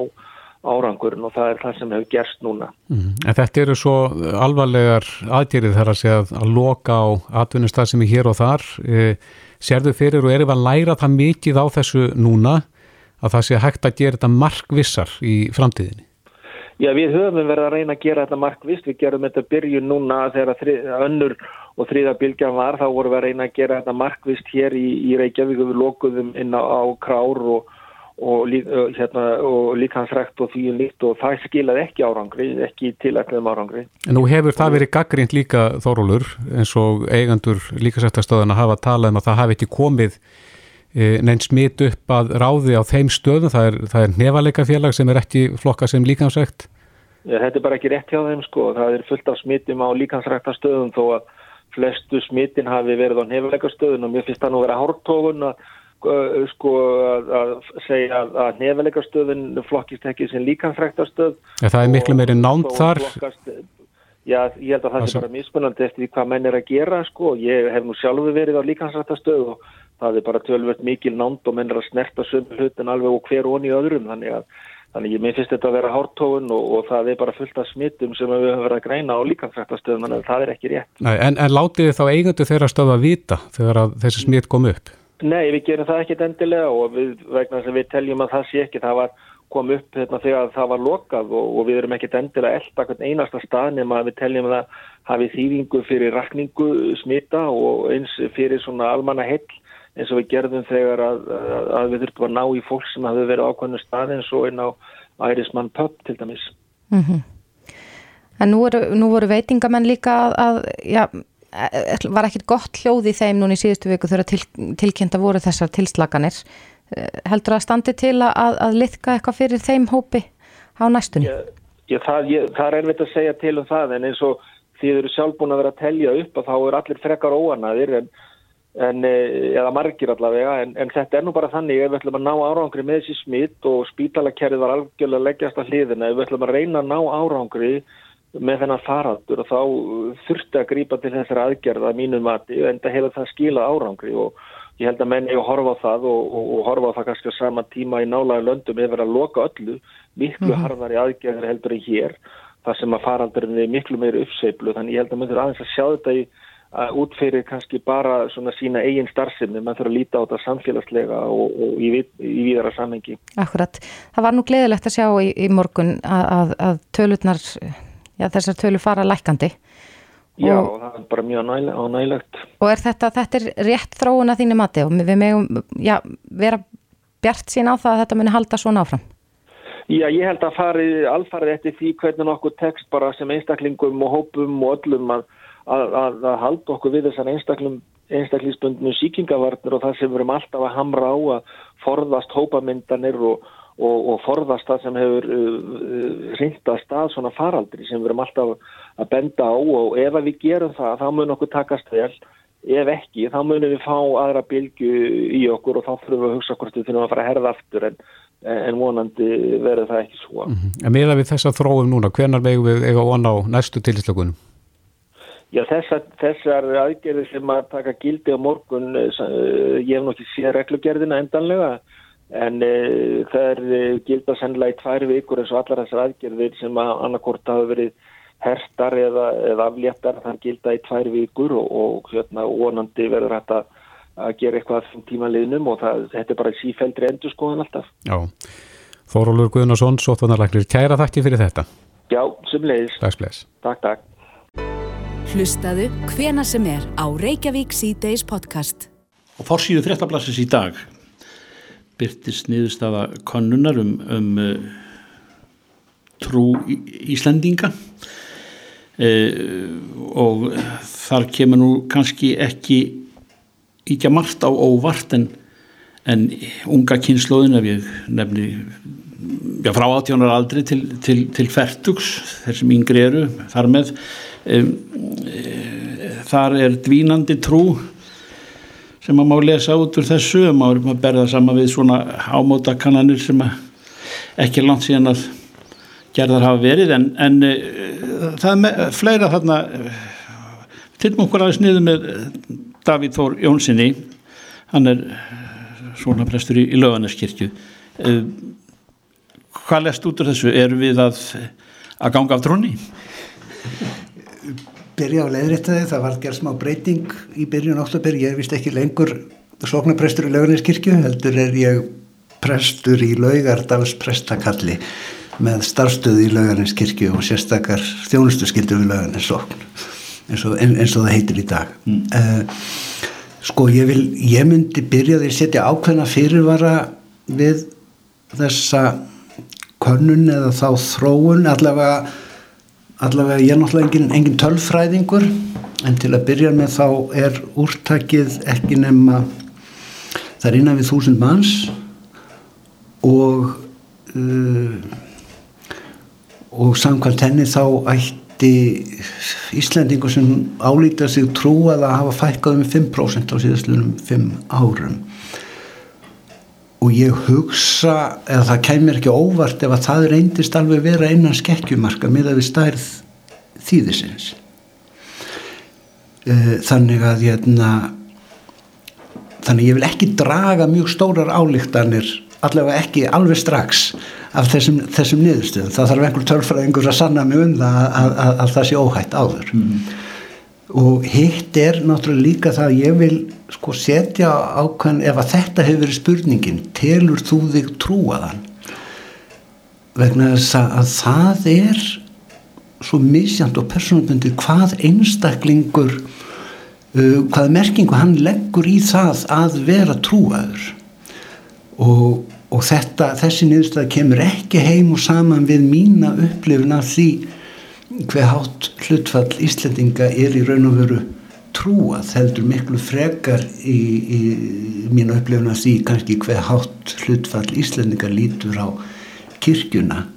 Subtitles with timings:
[0.64, 2.70] árangurinn og það er það sem hefur gerst núna.
[2.92, 3.10] Mm.
[3.28, 3.96] En þetta eru svo
[4.40, 5.08] alvarlegar
[5.40, 7.08] aðgerið þar að segja að loka á
[7.44, 8.64] atvinnustað sem er hér og þar.
[8.84, 9.10] E,
[9.64, 12.56] Serðu fyrir og eru að læra það mikið á þessu núna
[13.24, 16.08] að það sé hægt að gera þetta markvissar í framtíðinni?
[16.82, 18.82] Já, við höfum verið að reyna að gera þetta markviss.
[18.88, 20.72] Við gerum þetta byrjun núna þegar
[21.06, 21.36] önnur
[21.78, 22.80] og þriða bylgjan var.
[22.82, 25.80] Þá vorum við að reyna að gera þetta markvist hér í, í Reykjavík og við
[25.84, 27.72] lokuðum inn á, á krár og
[28.24, 28.62] og, lí,
[28.98, 33.84] hérna, og líkansrækt og því líkt og það skilaði ekki árangri, ekki tilætnaðum árangri.
[34.08, 39.22] En nú hefur það verið gaggrínt líka þórólur eins og eigandur líkasræktastöðuna hafa talað um
[39.22, 40.18] að það hafi ekki komið
[40.96, 44.96] e, neinn smitt upp að ráði á þeim stöðum, það er, það er nefaleika félag
[44.96, 46.70] sem er ekki flokka sem líkansrækt?
[47.24, 49.88] Ja, þetta er bara ekki rétt hjá þeim sko, það er fullt af smittum á
[49.96, 51.32] líkansræktastöðum þó að
[51.74, 55.48] flestu smittin hafi verið á nefaleika stöðun og mér finnst það nú að vera hórtógun
[55.50, 55.64] að
[56.04, 56.72] Uh, sko
[57.08, 57.52] að, að
[57.86, 63.54] segja að nefnilegastöðun flokkist ekki sem líkanfræktastöð ja, Það er miklu meiri nánt þar flokkast,
[64.24, 67.34] Já, ég held að það sé bara mismunandi eftir hvað menn er að gera sko,
[67.40, 69.66] ég hef nú sjálfu verið á líkansræktastöð og
[70.00, 73.28] það er bara tölvöld mikil nánt og menn er að snerta sömu hlutin alveg og
[73.28, 74.48] hver onni öðrum þannig að
[74.94, 78.12] Þannig ég finnst þetta að vera hártóun og, og það er bara fullt af smittum
[78.14, 80.92] sem við höfum verið að greina á líkansræktastöðum, þannig að það er ekki rétt.
[81.02, 84.68] Nei, en, en látið þá eigandu þeirra stöðu að vita þegar að þessi smitt kom
[84.70, 84.94] upp?
[85.22, 88.50] Nei, við gerum það ekkit endilega og við, vegna þess að við teljum að það
[88.50, 89.12] sé ekki, það var
[89.54, 93.42] kom upp hérna, þegar það var lokað og, og við erum ekkit endilega elda einasta
[93.44, 94.80] stað nema að við teljum að það
[95.12, 96.70] hafi þýðingu fyrir rakningu
[97.04, 99.46] smita og eins fyrir svona almanna hell
[99.94, 103.06] eins og við gerðum þegar að, að, að við þurftum að ná í fólk sem
[103.06, 104.68] hafi verið ákvæmnu stað eins og einn á
[105.30, 106.42] Ærismann Pöpp til dæmis.
[106.90, 107.22] Mm -hmm.
[108.42, 110.64] En nú, er, nú voru veitingamenn líka að, að
[111.14, 111.33] Eh,
[112.14, 114.42] var ekkit gott hljóð í þeim núna í síðustu viku þegar til,
[114.80, 116.40] tilkynnta voru þessar tilslaganir
[116.96, 120.24] eh, heldur að standi til að, að liðka eitthvað fyrir þeim hópi
[120.82, 121.30] á næstunni?
[121.92, 124.44] Já, það, ég, það er erfitt að segja til um það en eins og
[124.80, 127.36] því þau eru sjálf búin að vera að telja upp og þá er allir frekar
[127.36, 128.08] óanaðir en,
[128.88, 132.20] en, eh, eða margir allavega en, en þetta er nú bara þannig ef við ætlum
[132.20, 136.26] að ná árangri með þessi smitt og spítalakerrið var algjörlega leggjast að hliðina ef við
[136.28, 137.74] ætlum að reyna að ná árangri
[138.34, 139.60] með þennan faraldur og þá
[140.28, 144.40] þurfti að grípa til þessar aðgerða mínum mati en það hefur það skila árangri og
[144.82, 147.34] ég held að menni að horfa á það og, og, og horfa á það kannski
[147.34, 149.76] á sama tíma í nálaga löndum hefur að loka öllu
[150.18, 150.64] miklu mm -hmm.
[150.64, 152.16] harðari aðgerðar heldur en hér
[152.66, 155.74] þar sem að faraldurinn er miklu meiri uppseiplu þannig ég held að maður aðeins að
[155.76, 156.26] sjá þetta í
[156.74, 161.20] að útferir kannski bara svona sína eigin starfsefni, maður þurfa að líta á þetta samfélagslega
[161.30, 163.18] og, og í, í víðara samhengi.
[163.38, 163.78] Akkurat,
[164.16, 167.44] það var nú gleðilegt að sjá í, í morgun að, að, að tölutnar
[168.24, 169.52] já, þessar tölu fara lækandi
[170.42, 172.38] Já, Og- það er bara mjög ánægilegt.
[172.60, 174.82] og er þetta, þetta er rétt þróun að þínu mati?
[174.82, 176.00] Og við megum já,
[176.32, 176.58] vera
[177.22, 179.04] bjart sín á það að þetta muni halda svona áfram?
[179.92, 184.12] Já, ég held að fari alfarið eftir því hvernig okkur tekst bara sem einstaklingum og
[184.16, 185.24] hópum og öllum að,
[185.68, 190.34] að, að, að halda okkur við þessar einstaklum einstaklingsbundnu síkingavarnir og það sem við erum
[190.34, 191.54] alltaf að hamra á að
[191.86, 193.46] forðast hópamyndanir og,
[193.80, 198.24] og, og forðast það sem hefur uh, uh, reyndast að svona faraldri sem við erum
[198.26, 198.54] alltaf
[199.02, 202.12] að benda á og ef að við gerum það þá mun okkur takast vel
[202.64, 204.92] ef ekki þá munum við fá aðra bylgu
[205.36, 207.52] í okkur og þá þurfum við að hugsa hvort við þurfum að fara að herða
[207.52, 208.00] aftur en,
[208.54, 209.30] en vonandi
[209.66, 210.48] verður það ekki svo.
[210.48, 214.38] En meða við þessa þróum núna, hvenar megum við eiga von á næstu tilslökunum?
[215.54, 220.32] Já, þessar, þessar aðgerðir sem að taka gildi á morgun, eh, eh, ég hef nokkið
[220.32, 221.76] séð reglugerðina endanlega,
[222.34, 226.58] en uh, það er uh, gilda sennilega í tvær vikur eins og allar þessar aðgerðir
[226.60, 227.94] sem að annarkort hafa verið
[228.44, 233.62] hertar eða, eða afléttar, það gilda í tvær vikur og, og hérna, vonandi verður þetta
[234.24, 237.88] að gera eitthvað tíma liðnum og það, þetta er bara sífældri endur skoðan alltaf.
[238.06, 238.18] Já.
[239.14, 241.66] Þórólur Guðnarsson, Sotvanarlæknir, kæra þakki fyrir þetta.
[242.14, 242.22] Já.
[243.02, 243.48] Dagsbless.
[243.66, 244.10] Takk, takk.
[245.34, 248.90] Hlustaðu hvena sem er á Reykjavík C-Days podcast.
[249.42, 250.78] Og fórsíðu fréttablassis í dag
[252.04, 254.58] byrtist niðurstafa konnunar um, um uh,
[256.24, 256.82] trú Í-
[257.16, 257.72] Íslendinga.
[258.94, 259.80] Uh,
[260.14, 260.52] og
[260.86, 262.84] þar kemur nú kannski ekki
[263.90, 265.26] íkja margt á óvart en,
[266.06, 266.28] en
[266.70, 268.46] unga kynnslóðin ef ég nefni
[269.66, 273.92] já, frá átjónar aldri til, til, til fertugs, þeir sem yngri eru þar með
[274.46, 274.70] um,
[276.30, 277.64] þar er dvínandi trú
[279.04, 282.00] sem að má lesa út úr þessu og má maður berða saman við svona
[282.32, 283.58] ámóta kannanir sem að
[284.44, 285.26] ekki er langt síðan að
[286.16, 290.02] gerðar hafa verið en, en uh, það er með, fleira þarna uh,
[291.04, 292.26] tilmum okkur aðeins niður með eh,
[292.88, 293.90] Davíð Þór Jónssoni
[294.72, 295.04] hann er
[296.00, 297.50] svona prestur í, í löganeskirkju
[299.64, 300.52] hvað lest út úr þessu?
[300.52, 301.20] Eru við að,
[302.00, 302.74] að ganga af tróni
[304.98, 308.74] byrja á leiðréttaði, það var gerð smá breyting í byrjun oktober, ég er vist ekki
[308.76, 309.16] lengur
[309.64, 311.84] sóknarprestur í laugarneskirkju heldur er ég
[312.44, 314.78] prestur í laugardals prestakalli
[315.44, 319.62] með starfstöðu í laugarneskirkju og sérstakar þjónustu skildur við laugarnessókn
[320.30, 322.52] eins, eins og það heitir í dag mm.
[323.44, 326.76] sko ég vil ég myndi byrja því að setja ákveðna fyrirvara
[327.32, 327.66] við
[328.36, 328.84] þessa
[329.84, 332.04] könnun eða þá þróun allavega
[333.02, 335.26] allavega ég er náttúrulega engin, engin tölfræðingur
[335.84, 336.88] en til að byrja með þá
[337.26, 339.24] er úrtakið ekki nema
[340.42, 341.54] það er innan við þúsund manns
[343.04, 343.56] og
[344.14, 344.76] uh,
[346.54, 347.64] og samkvæmt henni þá
[347.96, 348.52] ætti
[349.56, 350.28] Íslendingur sem
[350.60, 355.00] álíta sig trúað að hafa fækkað um 5% á síðastlunum 5 árum
[356.84, 357.96] og ég hugsa
[358.28, 362.50] eða það kemur ekki óvart ef að það reyndist alveg vera innan skekkjumarka miða við
[362.50, 362.88] stærð
[363.64, 364.34] þýðisins.
[366.28, 367.72] Eh, þannig að hérna,
[369.48, 372.12] þannig ég vil ekki draga mjög stórar álíktanir
[372.44, 373.84] allavega ekki alveg strax
[374.36, 375.72] af þessum, þessum niðurstöðum.
[375.74, 379.16] Það þarf einhver tölfræðingur að sanna mig um það að, að, að það sé óhætt
[379.16, 379.54] áður.
[380.84, 383.18] Og hitt er náttúrulega líka það að ég vil
[383.52, 388.42] sko setja ákveðin ef að þetta hefur verið spurningin telur þú þig trúaðan?
[390.00, 391.82] Vegna þess að, að það er
[392.84, 399.98] svo misjant og persónabundir hvað einstaklingur uh, hvað merkingu hann leggur í það að vera
[400.04, 400.66] trúaður.
[401.82, 407.10] Og, og þetta, þessi niðurstað kemur ekki heim og saman við mína upplifun af því
[408.10, 411.02] hver hátt hlutfall Íslendinga er í raun og veru
[411.54, 413.80] trúað heldur miklu frekar í,
[414.18, 414.22] í
[414.94, 418.68] mínu upplifun af því kannski hver hátt hlutfall Íslendinga lítur á
[419.44, 420.08] kirkjuna,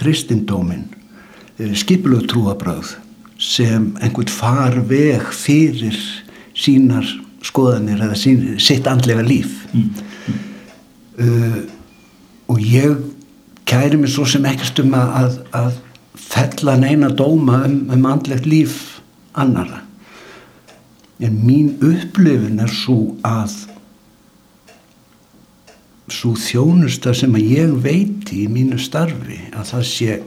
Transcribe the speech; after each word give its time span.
kristindómin 0.00 0.88
skipulög 1.76 2.26
trúabröð 2.30 2.94
sem 3.40 3.90
einhvern 4.00 4.32
farveg 4.32 5.26
fyrir 5.36 5.96
sínar 6.56 7.06
skoðanir 7.44 8.00
eða 8.04 8.16
sín, 8.18 8.56
sitt 8.60 8.88
andlega 8.90 9.24
líf 9.26 9.66
mm. 9.72 10.06
Uh, 11.20 11.66
og 12.48 12.62
ég 12.64 12.94
kæri 13.68 13.98
mig 14.00 14.08
svo 14.08 14.24
sem 14.24 14.46
ekkert 14.48 14.78
um 14.80 14.94
að, 14.96 15.10
að, 15.18 15.34
að 15.58 15.74
fella 16.16 16.76
neina 16.80 17.10
dóma 17.12 17.58
um, 17.66 17.74
um 17.92 18.06
andlegt 18.08 18.46
líf 18.48 18.78
annara 19.36 19.82
en 21.20 21.36
mín 21.44 21.74
upplifin 21.84 22.60
er 22.64 22.72
svo 22.72 23.14
að 23.26 23.54
svo 26.10 26.34
þjónusta 26.38 27.14
sem 27.14 27.34
að 27.38 27.50
ég 27.54 27.74
veiti 27.84 28.44
í 28.44 28.50
mínu 28.50 28.80
starfi 28.82 29.38
að 29.54 29.68
það 29.72 29.84
sé 29.92 30.18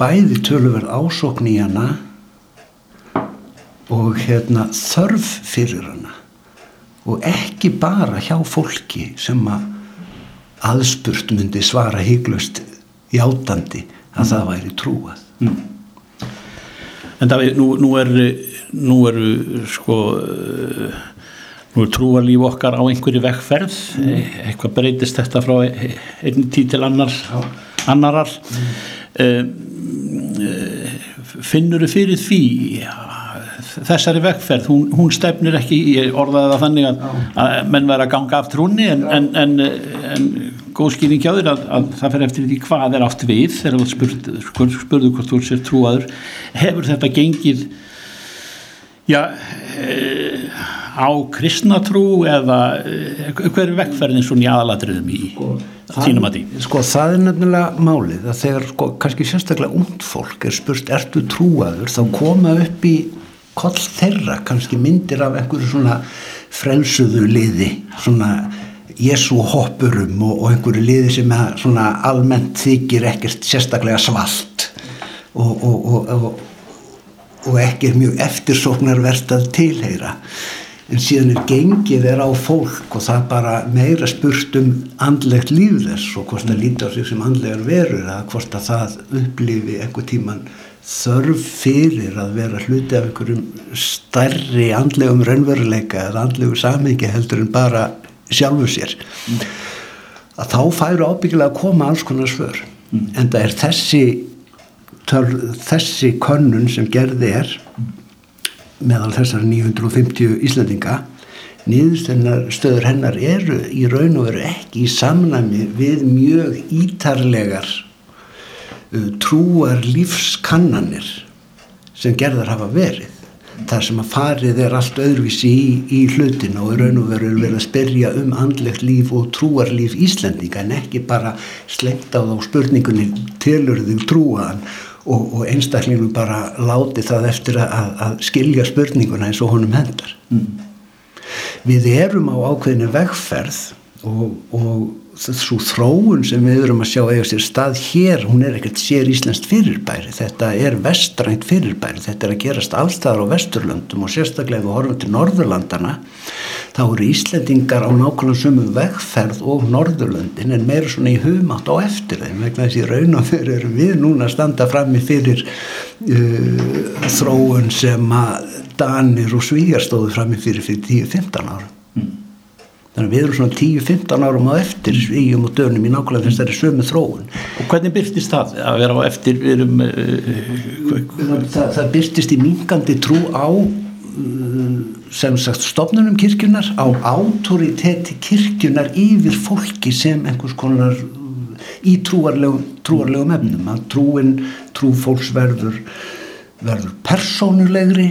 bæði 0.00 0.40
töluverð 0.44 0.92
ásókn 0.92 1.48
í 1.48 1.56
hana 1.60 1.88
og 3.90 4.18
hérna 4.20 4.68
þörf 4.76 5.28
fyrir 5.46 5.86
hana 5.88 6.14
og 7.08 7.24
ekki 7.26 7.72
bara 7.80 8.20
hjá 8.22 8.36
fólki 8.44 9.10
sem 9.18 9.40
að 9.48 9.66
aðspurt 10.70 11.32
myndi 11.32 11.62
svara 11.64 12.02
hygglust 12.04 12.60
játandi 13.14 13.86
að 14.12 14.20
mm. 14.20 14.28
það 14.30 14.48
væri 14.50 14.72
trúað. 14.76 15.22
Mm. 15.40 15.60
En 17.20 17.30
það, 17.30 17.44
nú, 17.56 17.68
nú 17.80 17.94
er 18.00 18.10
nú 18.76 19.00
eru 19.10 19.64
sko 19.70 19.96
nú 21.74 21.84
er 21.84 21.92
trúarlíf 21.94 22.46
okkar 22.50 22.78
á 22.78 22.82
einhverju 22.82 23.22
vekkferð 23.24 23.76
mm. 24.02 24.24
eitthvað 24.50 24.76
breytist 24.78 25.20
þetta 25.20 25.44
frá 25.44 25.56
einn 25.66 26.50
tíð 26.50 26.72
til 26.74 26.82
annar 26.86 27.14
annarar 27.90 28.30
mm. 28.40 29.52
finnur 31.52 31.86
þau 31.86 31.94
fyrir 31.94 32.20
því 32.20 32.42
þessari 33.70 34.20
vekkferð, 34.24 34.66
hún, 34.70 34.88
hún 34.96 35.12
stefnir 35.14 35.56
ekki 35.58 35.76
í 35.92 35.94
orðaða 36.08 36.58
þannig 36.64 36.88
að, 36.88 37.04
að 37.42 37.70
menn 37.72 37.88
verða 37.88 38.06
að 38.06 38.14
ganga 38.14 38.40
af 38.40 38.48
trúni 38.52 38.88
en, 38.90 39.04
en, 39.12 39.28
en, 39.38 39.54
en 40.14 40.26
góð 40.76 40.96
skýring 40.96 41.22
hjá 41.22 41.32
þér 41.36 41.52
að, 41.52 41.62
að 41.76 41.86
það 42.00 42.16
fer 42.16 42.24
eftir 42.26 42.48
því 42.48 42.58
hvað 42.66 42.96
er 42.96 43.06
átt 43.06 43.24
við 43.28 43.54
þegar 43.58 43.78
þú 43.78 44.66
spurðu 44.80 45.12
hvort 45.14 45.30
þú 45.30 45.40
sér 45.46 45.62
trúaður. 45.66 46.08
Hefur 46.56 46.88
þetta 46.90 47.12
gengið 47.20 47.64
já 49.10 49.22
e, 49.76 50.48
á 50.94 51.08
kristnatrú 51.34 52.24
eða 52.28 52.60
e, 52.84 53.32
hver 53.36 53.68
er 53.68 53.76
vekkferðin 53.78 54.26
svona 54.26 54.44
í 54.44 54.50
aðalatriðum 54.50 55.12
í 55.14 55.20
sko, 55.34 55.50
þínum 55.96 56.28
að 56.28 56.36
því? 56.36 56.42
Sko 56.66 56.82
það 56.90 57.14
er 57.14 57.22
nefnilega 57.26 57.86
málið 57.90 58.28
að 58.30 58.40
þegar 58.42 58.68
sko, 58.72 58.90
kannski 59.02 59.28
sérstaklega 59.28 59.80
ungd 59.80 60.06
fólk 60.06 60.46
er 60.48 60.56
spurt 60.56 60.92
ertu 60.96 61.24
trúaður 61.30 61.92
þá 61.92 62.02
koma 62.16 62.56
upp 62.66 62.88
í 62.88 62.96
koll 63.58 63.76
þeirra 63.76 64.40
kannski 64.46 64.78
myndir 64.80 65.22
af 65.26 65.36
einhverju 65.40 65.72
svona 65.74 66.00
frelsuðu 66.50 67.26
liði 67.28 67.70
svona 68.00 68.34
Jésu 69.00 69.38
hoppurum 69.40 70.20
og, 70.26 70.34
og 70.42 70.46
einhverju 70.50 70.82
liði 70.84 71.14
sem 71.14 71.34
svona 71.60 71.86
almennt 72.06 72.58
þykir 72.60 73.06
ekkert 73.14 73.46
sérstaklega 73.46 74.00
svalt 74.02 74.68
og, 75.34 75.62
og, 75.64 76.10
og 76.10 76.49
ekki 77.60 77.90
er 77.90 78.00
mjög 78.00 78.18
eftirsóknarvert 78.20 79.32
að 79.32 79.46
tilheyra 79.56 80.16
en 80.90 80.98
síðan 80.98 81.36
er 81.36 81.44
gengið 81.46 82.06
er 82.10 82.22
á 82.22 82.28
fólk 82.34 82.96
og 82.96 83.04
það 83.04 83.26
bara 83.30 83.52
meira 83.70 84.08
spurt 84.10 84.56
um 84.58 84.72
andlegt 85.02 85.52
líf 85.54 85.78
þess 85.84 86.16
og 86.18 86.26
hvort 86.32 86.48
það 86.48 86.62
líti 86.64 86.88
á 86.88 86.90
sig 86.94 87.06
sem 87.06 87.22
andlegar 87.22 87.62
verur 87.66 88.02
eða 88.02 88.18
hvort 88.32 88.56
að 88.58 88.66
það 88.66 88.96
upplifi 89.20 89.78
einhver 89.84 90.08
tíman 90.10 90.42
þörf 90.90 91.44
fyrir 91.60 92.16
að 92.18 92.32
vera 92.40 92.62
hluti 92.64 92.98
af 92.98 93.06
einhverjum 93.06 93.44
stærri 93.78 94.70
andlegum 94.74 95.22
raunveruleika 95.28 96.08
eða 96.08 96.24
andlegu 96.26 96.58
samhengi 96.58 97.12
heldur 97.12 97.44
en 97.44 97.52
bara 97.54 97.84
sjálfu 98.30 98.66
sér 98.70 98.96
mm. 98.98 99.44
að 100.42 100.56
þá 100.56 100.60
færu 100.80 101.06
ábyggilega 101.12 101.52
að 101.52 101.60
koma 101.60 101.90
alls 101.90 102.02
konar 102.06 102.30
svör 102.30 102.58
mm. 102.90 103.06
en 103.14 103.30
það 103.30 103.44
er 103.44 103.56
þessi 103.62 104.02
þessi 105.10 106.14
könnun 106.22 106.68
sem 106.70 106.86
gerði 106.90 107.32
er 107.40 107.54
meðal 108.80 109.12
þessar 109.14 109.44
950 109.44 110.38
Íslandinga 110.46 111.00
niðurstöðnar 111.68 112.48
stöður 112.54 112.88
hennar 112.88 113.18
eru 113.20 113.60
í 113.68 113.84
raun 113.90 114.16
og 114.20 114.30
veru 114.30 114.44
ekki 114.48 114.86
í 114.86 114.90
samnami 114.90 115.66
við 115.76 116.04
mjög 116.08 116.58
ítarlegar 116.72 117.68
uh, 117.68 119.08
trúar 119.22 119.82
lífskannanir 119.84 121.06
sem 121.92 122.16
gerðar 122.16 122.54
hafa 122.54 122.70
verið 122.72 123.16
þar 123.68 123.84
sem 123.84 123.98
að 124.00 124.12
farið 124.14 124.60
er 124.64 124.74
allt 124.78 124.98
öðruvísi 125.02 125.50
í, 125.52 125.72
í 125.92 126.00
hlutin 126.14 126.56
og 126.62 126.78
raun 126.80 127.02
og 127.02 127.10
veru 127.12 127.34
verið 127.34 127.58
að 127.58 127.66
spyrja 127.66 128.12
um 128.16 128.32
andlegt 128.32 128.84
líf 128.86 129.12
og 129.12 129.28
trúarlíf 129.36 129.92
Íslandinga 130.00 130.62
en 130.64 130.78
ekki 130.78 131.02
bara 131.10 131.34
slengt 131.68 132.16
á 132.16 132.24
þá 132.24 132.38
spurningunni 132.46 133.10
tilur 133.42 133.82
þig 133.84 134.06
trúaðan 134.08 134.64
og, 135.06 135.20
og 135.34 135.44
einstaklingu 135.48 136.10
bara 136.14 136.40
láti 136.60 137.04
það 137.06 137.28
eftir 137.30 137.60
að, 137.62 137.92
að 138.06 138.16
skilja 138.26 138.66
spurninguna 138.68 139.30
eins 139.30 139.42
og 139.44 139.54
honum 139.54 139.76
hendar 139.76 140.16
mm. 140.28 140.64
við 141.68 141.90
erum 141.94 142.32
á 142.32 142.36
ákveðinu 142.52 142.90
vegferð 142.94 143.60
og, 144.08 144.26
og 144.56 145.20
svo 145.20 145.58
þróun 145.60 146.22
sem 146.24 146.44
við 146.46 146.62
erum 146.64 146.80
að 146.80 146.90
sjá 146.94 147.02
eiga 147.10 147.24
sér 147.28 147.42
stað 147.44 147.80
hér, 147.82 148.22
hún 148.30 148.44
er 148.46 148.56
ekkert 148.56 148.80
sér 148.80 149.08
íslenskt 149.10 149.48
fyrirbæri, 149.50 150.12
þetta 150.16 150.52
er 150.56 150.78
vestrænt 150.80 151.44
fyrirbæri, 151.48 152.00
þetta 152.06 152.26
er 152.26 152.34
að 152.34 152.40
gerast 152.46 152.76
allstaðar 152.78 153.28
á 153.28 153.32
vesturlöndum 153.34 154.06
og 154.06 154.12
sérstaklega 154.14 154.64
við 154.64 154.76
horfum 154.78 155.00
til 155.02 155.10
norðurlandana, 155.12 155.96
þá 156.76 156.82
eru 156.84 157.08
Íslendingar 157.08 157.84
á 157.86 157.90
nákvæmlega 157.90 158.40
sumu 158.42 158.66
vegferð 158.76 159.42
og 159.42 159.66
norðurlöndin 159.72 160.54
en 160.56 160.66
meira 160.68 160.90
svona 160.90 161.14
í 161.14 161.20
humátt 161.22 161.68
á 161.70 161.74
eftir 161.82 162.22
þeim, 162.22 162.40
vegna 162.44 162.68
þessi 162.68 162.86
raun 162.88 163.18
og 163.18 163.28
fyrir 163.30 163.52
erum 163.58 163.76
við 163.78 163.92
núna 164.02 164.28
að 164.28 164.34
standa 164.36 164.68
frammi 164.70 165.02
fyrir 165.02 165.44
uh, 165.44 166.64
þróun 167.18 167.70
sem 167.74 168.16
að 168.22 168.58
Danir 168.80 169.36
og 169.36 169.44
Svíjar 169.44 169.84
stóðu 169.84 170.14
frammi 170.14 170.40
fyrir 170.40 170.64
fyrir 170.64 171.04
10-15 171.04 171.54
ára. 171.54 171.68
Mm 171.98 172.10
þannig 172.90 173.06
að 173.06 173.14
við 173.14 173.24
erum 173.24 173.36
svona 173.38 173.56
10-15 173.58 174.24
árum 174.26 174.48
á 174.50 174.54
eftir 174.58 174.96
svíjum 174.98 175.44
og 175.46 175.52
dönum 175.58 175.84
í 175.86 175.92
nákvæmlega 175.92 176.26
þessari 176.26 176.56
sömu 176.56 176.86
þróun. 176.86 177.28
Og 177.62 177.68
hvernig 177.70 177.94
byrtist 177.94 178.32
það 178.32 178.56
að 178.66 178.80
vera 178.82 178.96
á 178.98 179.00
eftir 179.06 179.44
erum, 179.54 179.84
uh, 179.84 180.98
það, 181.54 181.68
það 181.76 181.92
byrtist 181.94 182.34
í 182.34 182.40
mingandi 182.40 182.98
trú 183.04 183.20
á 183.30 183.46
uh, 183.46 183.62
sem 185.10 185.36
sagt 185.40 185.64
stofnunum 185.64 186.16
kirkjunar 186.20 186.66
á 186.78 186.86
autoriteti 187.12 188.16
kirkjunar 188.22 188.92
yfir 188.98 189.36
fólki 189.46 189.92
sem 189.94 190.24
einhvers 190.26 190.56
konar 190.58 190.96
í 191.84 191.98
trúarlegum, 192.06 192.64
trúarlegum 192.86 193.34
efnum. 193.36 193.68
Að 193.72 193.84
trúin, 193.92 194.34
trú 194.76 194.92
fólks 194.96 195.32
verður 195.36 195.78
verður 196.60 196.92
persónulegri 197.06 198.10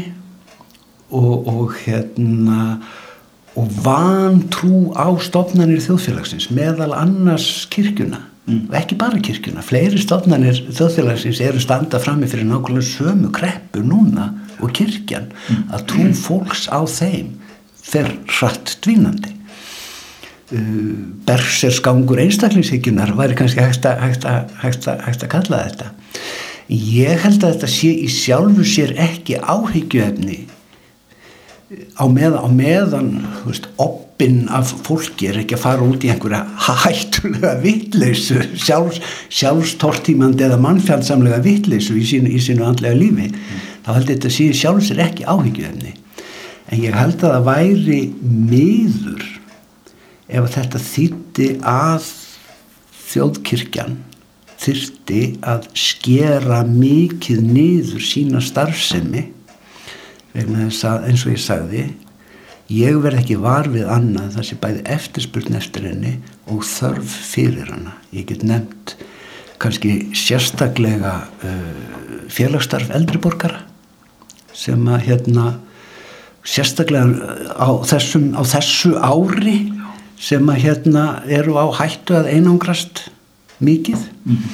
og, 1.13 1.47
og 1.49 1.77
hérna 1.83 2.79
og 3.57 3.69
vantrú 3.83 4.89
á 4.93 5.09
stofnanir 5.21 5.81
þjóðfélagsins 5.83 6.49
meðal 6.53 6.93
annars 6.97 7.65
kirkjuna. 7.73 8.25
Mm. 8.49 8.69
ekki 8.73 8.97
bara 8.97 9.19
kirkjuna 9.21 9.61
fleiri 9.61 9.99
stofnanir 10.01 10.57
þjóðfélagsins 10.69 11.41
eru 11.45 11.61
standa 11.61 11.99
frammi 12.01 12.29
fyrir 12.29 12.47
nákvæmlega 12.49 12.87
sömu 12.87 13.29
kreppu 13.35 13.83
núna 13.85 14.31
og 14.59 14.73
kirkjan 14.77 15.29
að 15.73 15.85
trú 15.91 16.09
fólks 16.17 16.67
á 16.71 16.79
þeim 16.89 17.35
fer 17.89 18.11
hratt 18.27 18.75
dvínandi 18.83 19.33
uh, 19.33 20.93
berserskángur 21.29 22.21
einstaklingshyggjunar 22.25 23.15
væri 23.17 23.39
kannski 23.39 23.63
hægt 23.63 23.87
að, 23.89 24.05
hægt, 24.05 24.29
að, 24.29 24.53
hægt, 24.63 24.87
að, 24.87 25.03
hægt 25.07 25.25
að 25.25 25.33
kalla 25.37 25.63
þetta 25.65 25.91
ég 26.69 27.25
held 27.25 27.43
að 27.43 27.55
þetta 27.55 27.73
sé 27.73 27.91
í 27.97 28.07
sjálfu 28.13 28.65
sér 28.67 28.93
ekki 29.01 29.39
áhyggjuefni 29.41 30.43
á 31.97 32.05
meðan, 32.09 32.41
á 32.41 32.47
meðan 32.49 33.09
veist, 33.45 33.67
oppin 33.81 34.47
af 34.53 34.71
fólki 34.85 35.29
er 35.29 35.41
ekki 35.43 35.57
að 35.57 35.63
fara 35.65 35.85
út 35.85 36.05
í 36.05 36.09
einhverja 36.09 36.41
hættulega 36.65 37.55
vittleysu 37.63 38.39
sjálfs, 38.57 39.01
sjálfstortímandi 39.29 40.47
eða 40.47 40.59
mannfjandsamlega 40.63 41.41
vittleysu 41.45 41.97
í 41.97 42.05
í 42.05 42.41
sínu 42.41 42.65
andlega 42.65 42.97
lífi 42.97 43.29
mm. 43.29 43.67
Þá 43.89 43.95
held 43.95 44.11
þetta 44.11 44.29
síðan 44.29 44.57
sjálfsir 44.59 44.99
ekki 45.01 45.25
áhyggjöfni 45.25 45.95
en 46.69 46.83
ég 46.83 46.93
held 46.93 47.23
að 47.23 47.31
það 47.33 47.47
væri 47.47 48.01
miður 48.21 49.23
ef 50.29 50.51
þetta 50.53 50.81
þýtti 50.85 51.47
að 51.65 52.11
þjóðkirkjan 53.09 53.95
þyrti 54.59 55.23
að 55.49 55.65
skera 55.81 56.59
mikið 56.67 57.41
niður 57.47 58.05
sína 58.05 58.43
starfsemi 58.45 59.25
vegna 60.35 60.67
þess 60.67 60.85
að 60.91 61.09
eins 61.09 61.25
og 61.25 61.33
ég 61.33 61.41
sagði 61.41 61.85
ég 62.69 62.99
verð 63.01 63.23
ekki 63.23 63.39
var 63.41 63.71
við 63.73 63.89
annað 63.89 64.37
þar 64.37 64.49
sem 64.51 64.61
bæði 64.61 64.83
eftirspurn 64.93 65.57
eftir 65.57 65.89
henni 65.89 66.19
og 66.53 66.61
þörf 66.67 67.15
fyrir 67.31 67.71
hana. 67.73 67.95
Ég 68.13 68.29
get 68.29 68.45
nefnt 68.45 68.93
kannski 69.59 70.11
sérstaklega 70.13 71.15
uh, 71.41 72.27
félagsstarf 72.29 72.93
eldriborgara 72.93 73.63
sem 74.59 74.87
að 74.91 75.03
hérna 75.07 75.49
sérstaklega 76.47 77.35
á, 77.55 77.69
þessum, 77.87 78.31
á 78.35 78.43
þessu 78.47 78.95
ári 78.97 79.59
sem 80.19 80.49
að 80.51 80.65
hérna 80.65 81.05
eru 81.31 81.55
á 81.55 81.65
hættu 81.79 82.17
að 82.17 82.33
einangrast 82.33 83.07
mikið. 83.63 84.03
Mm. 84.25 84.49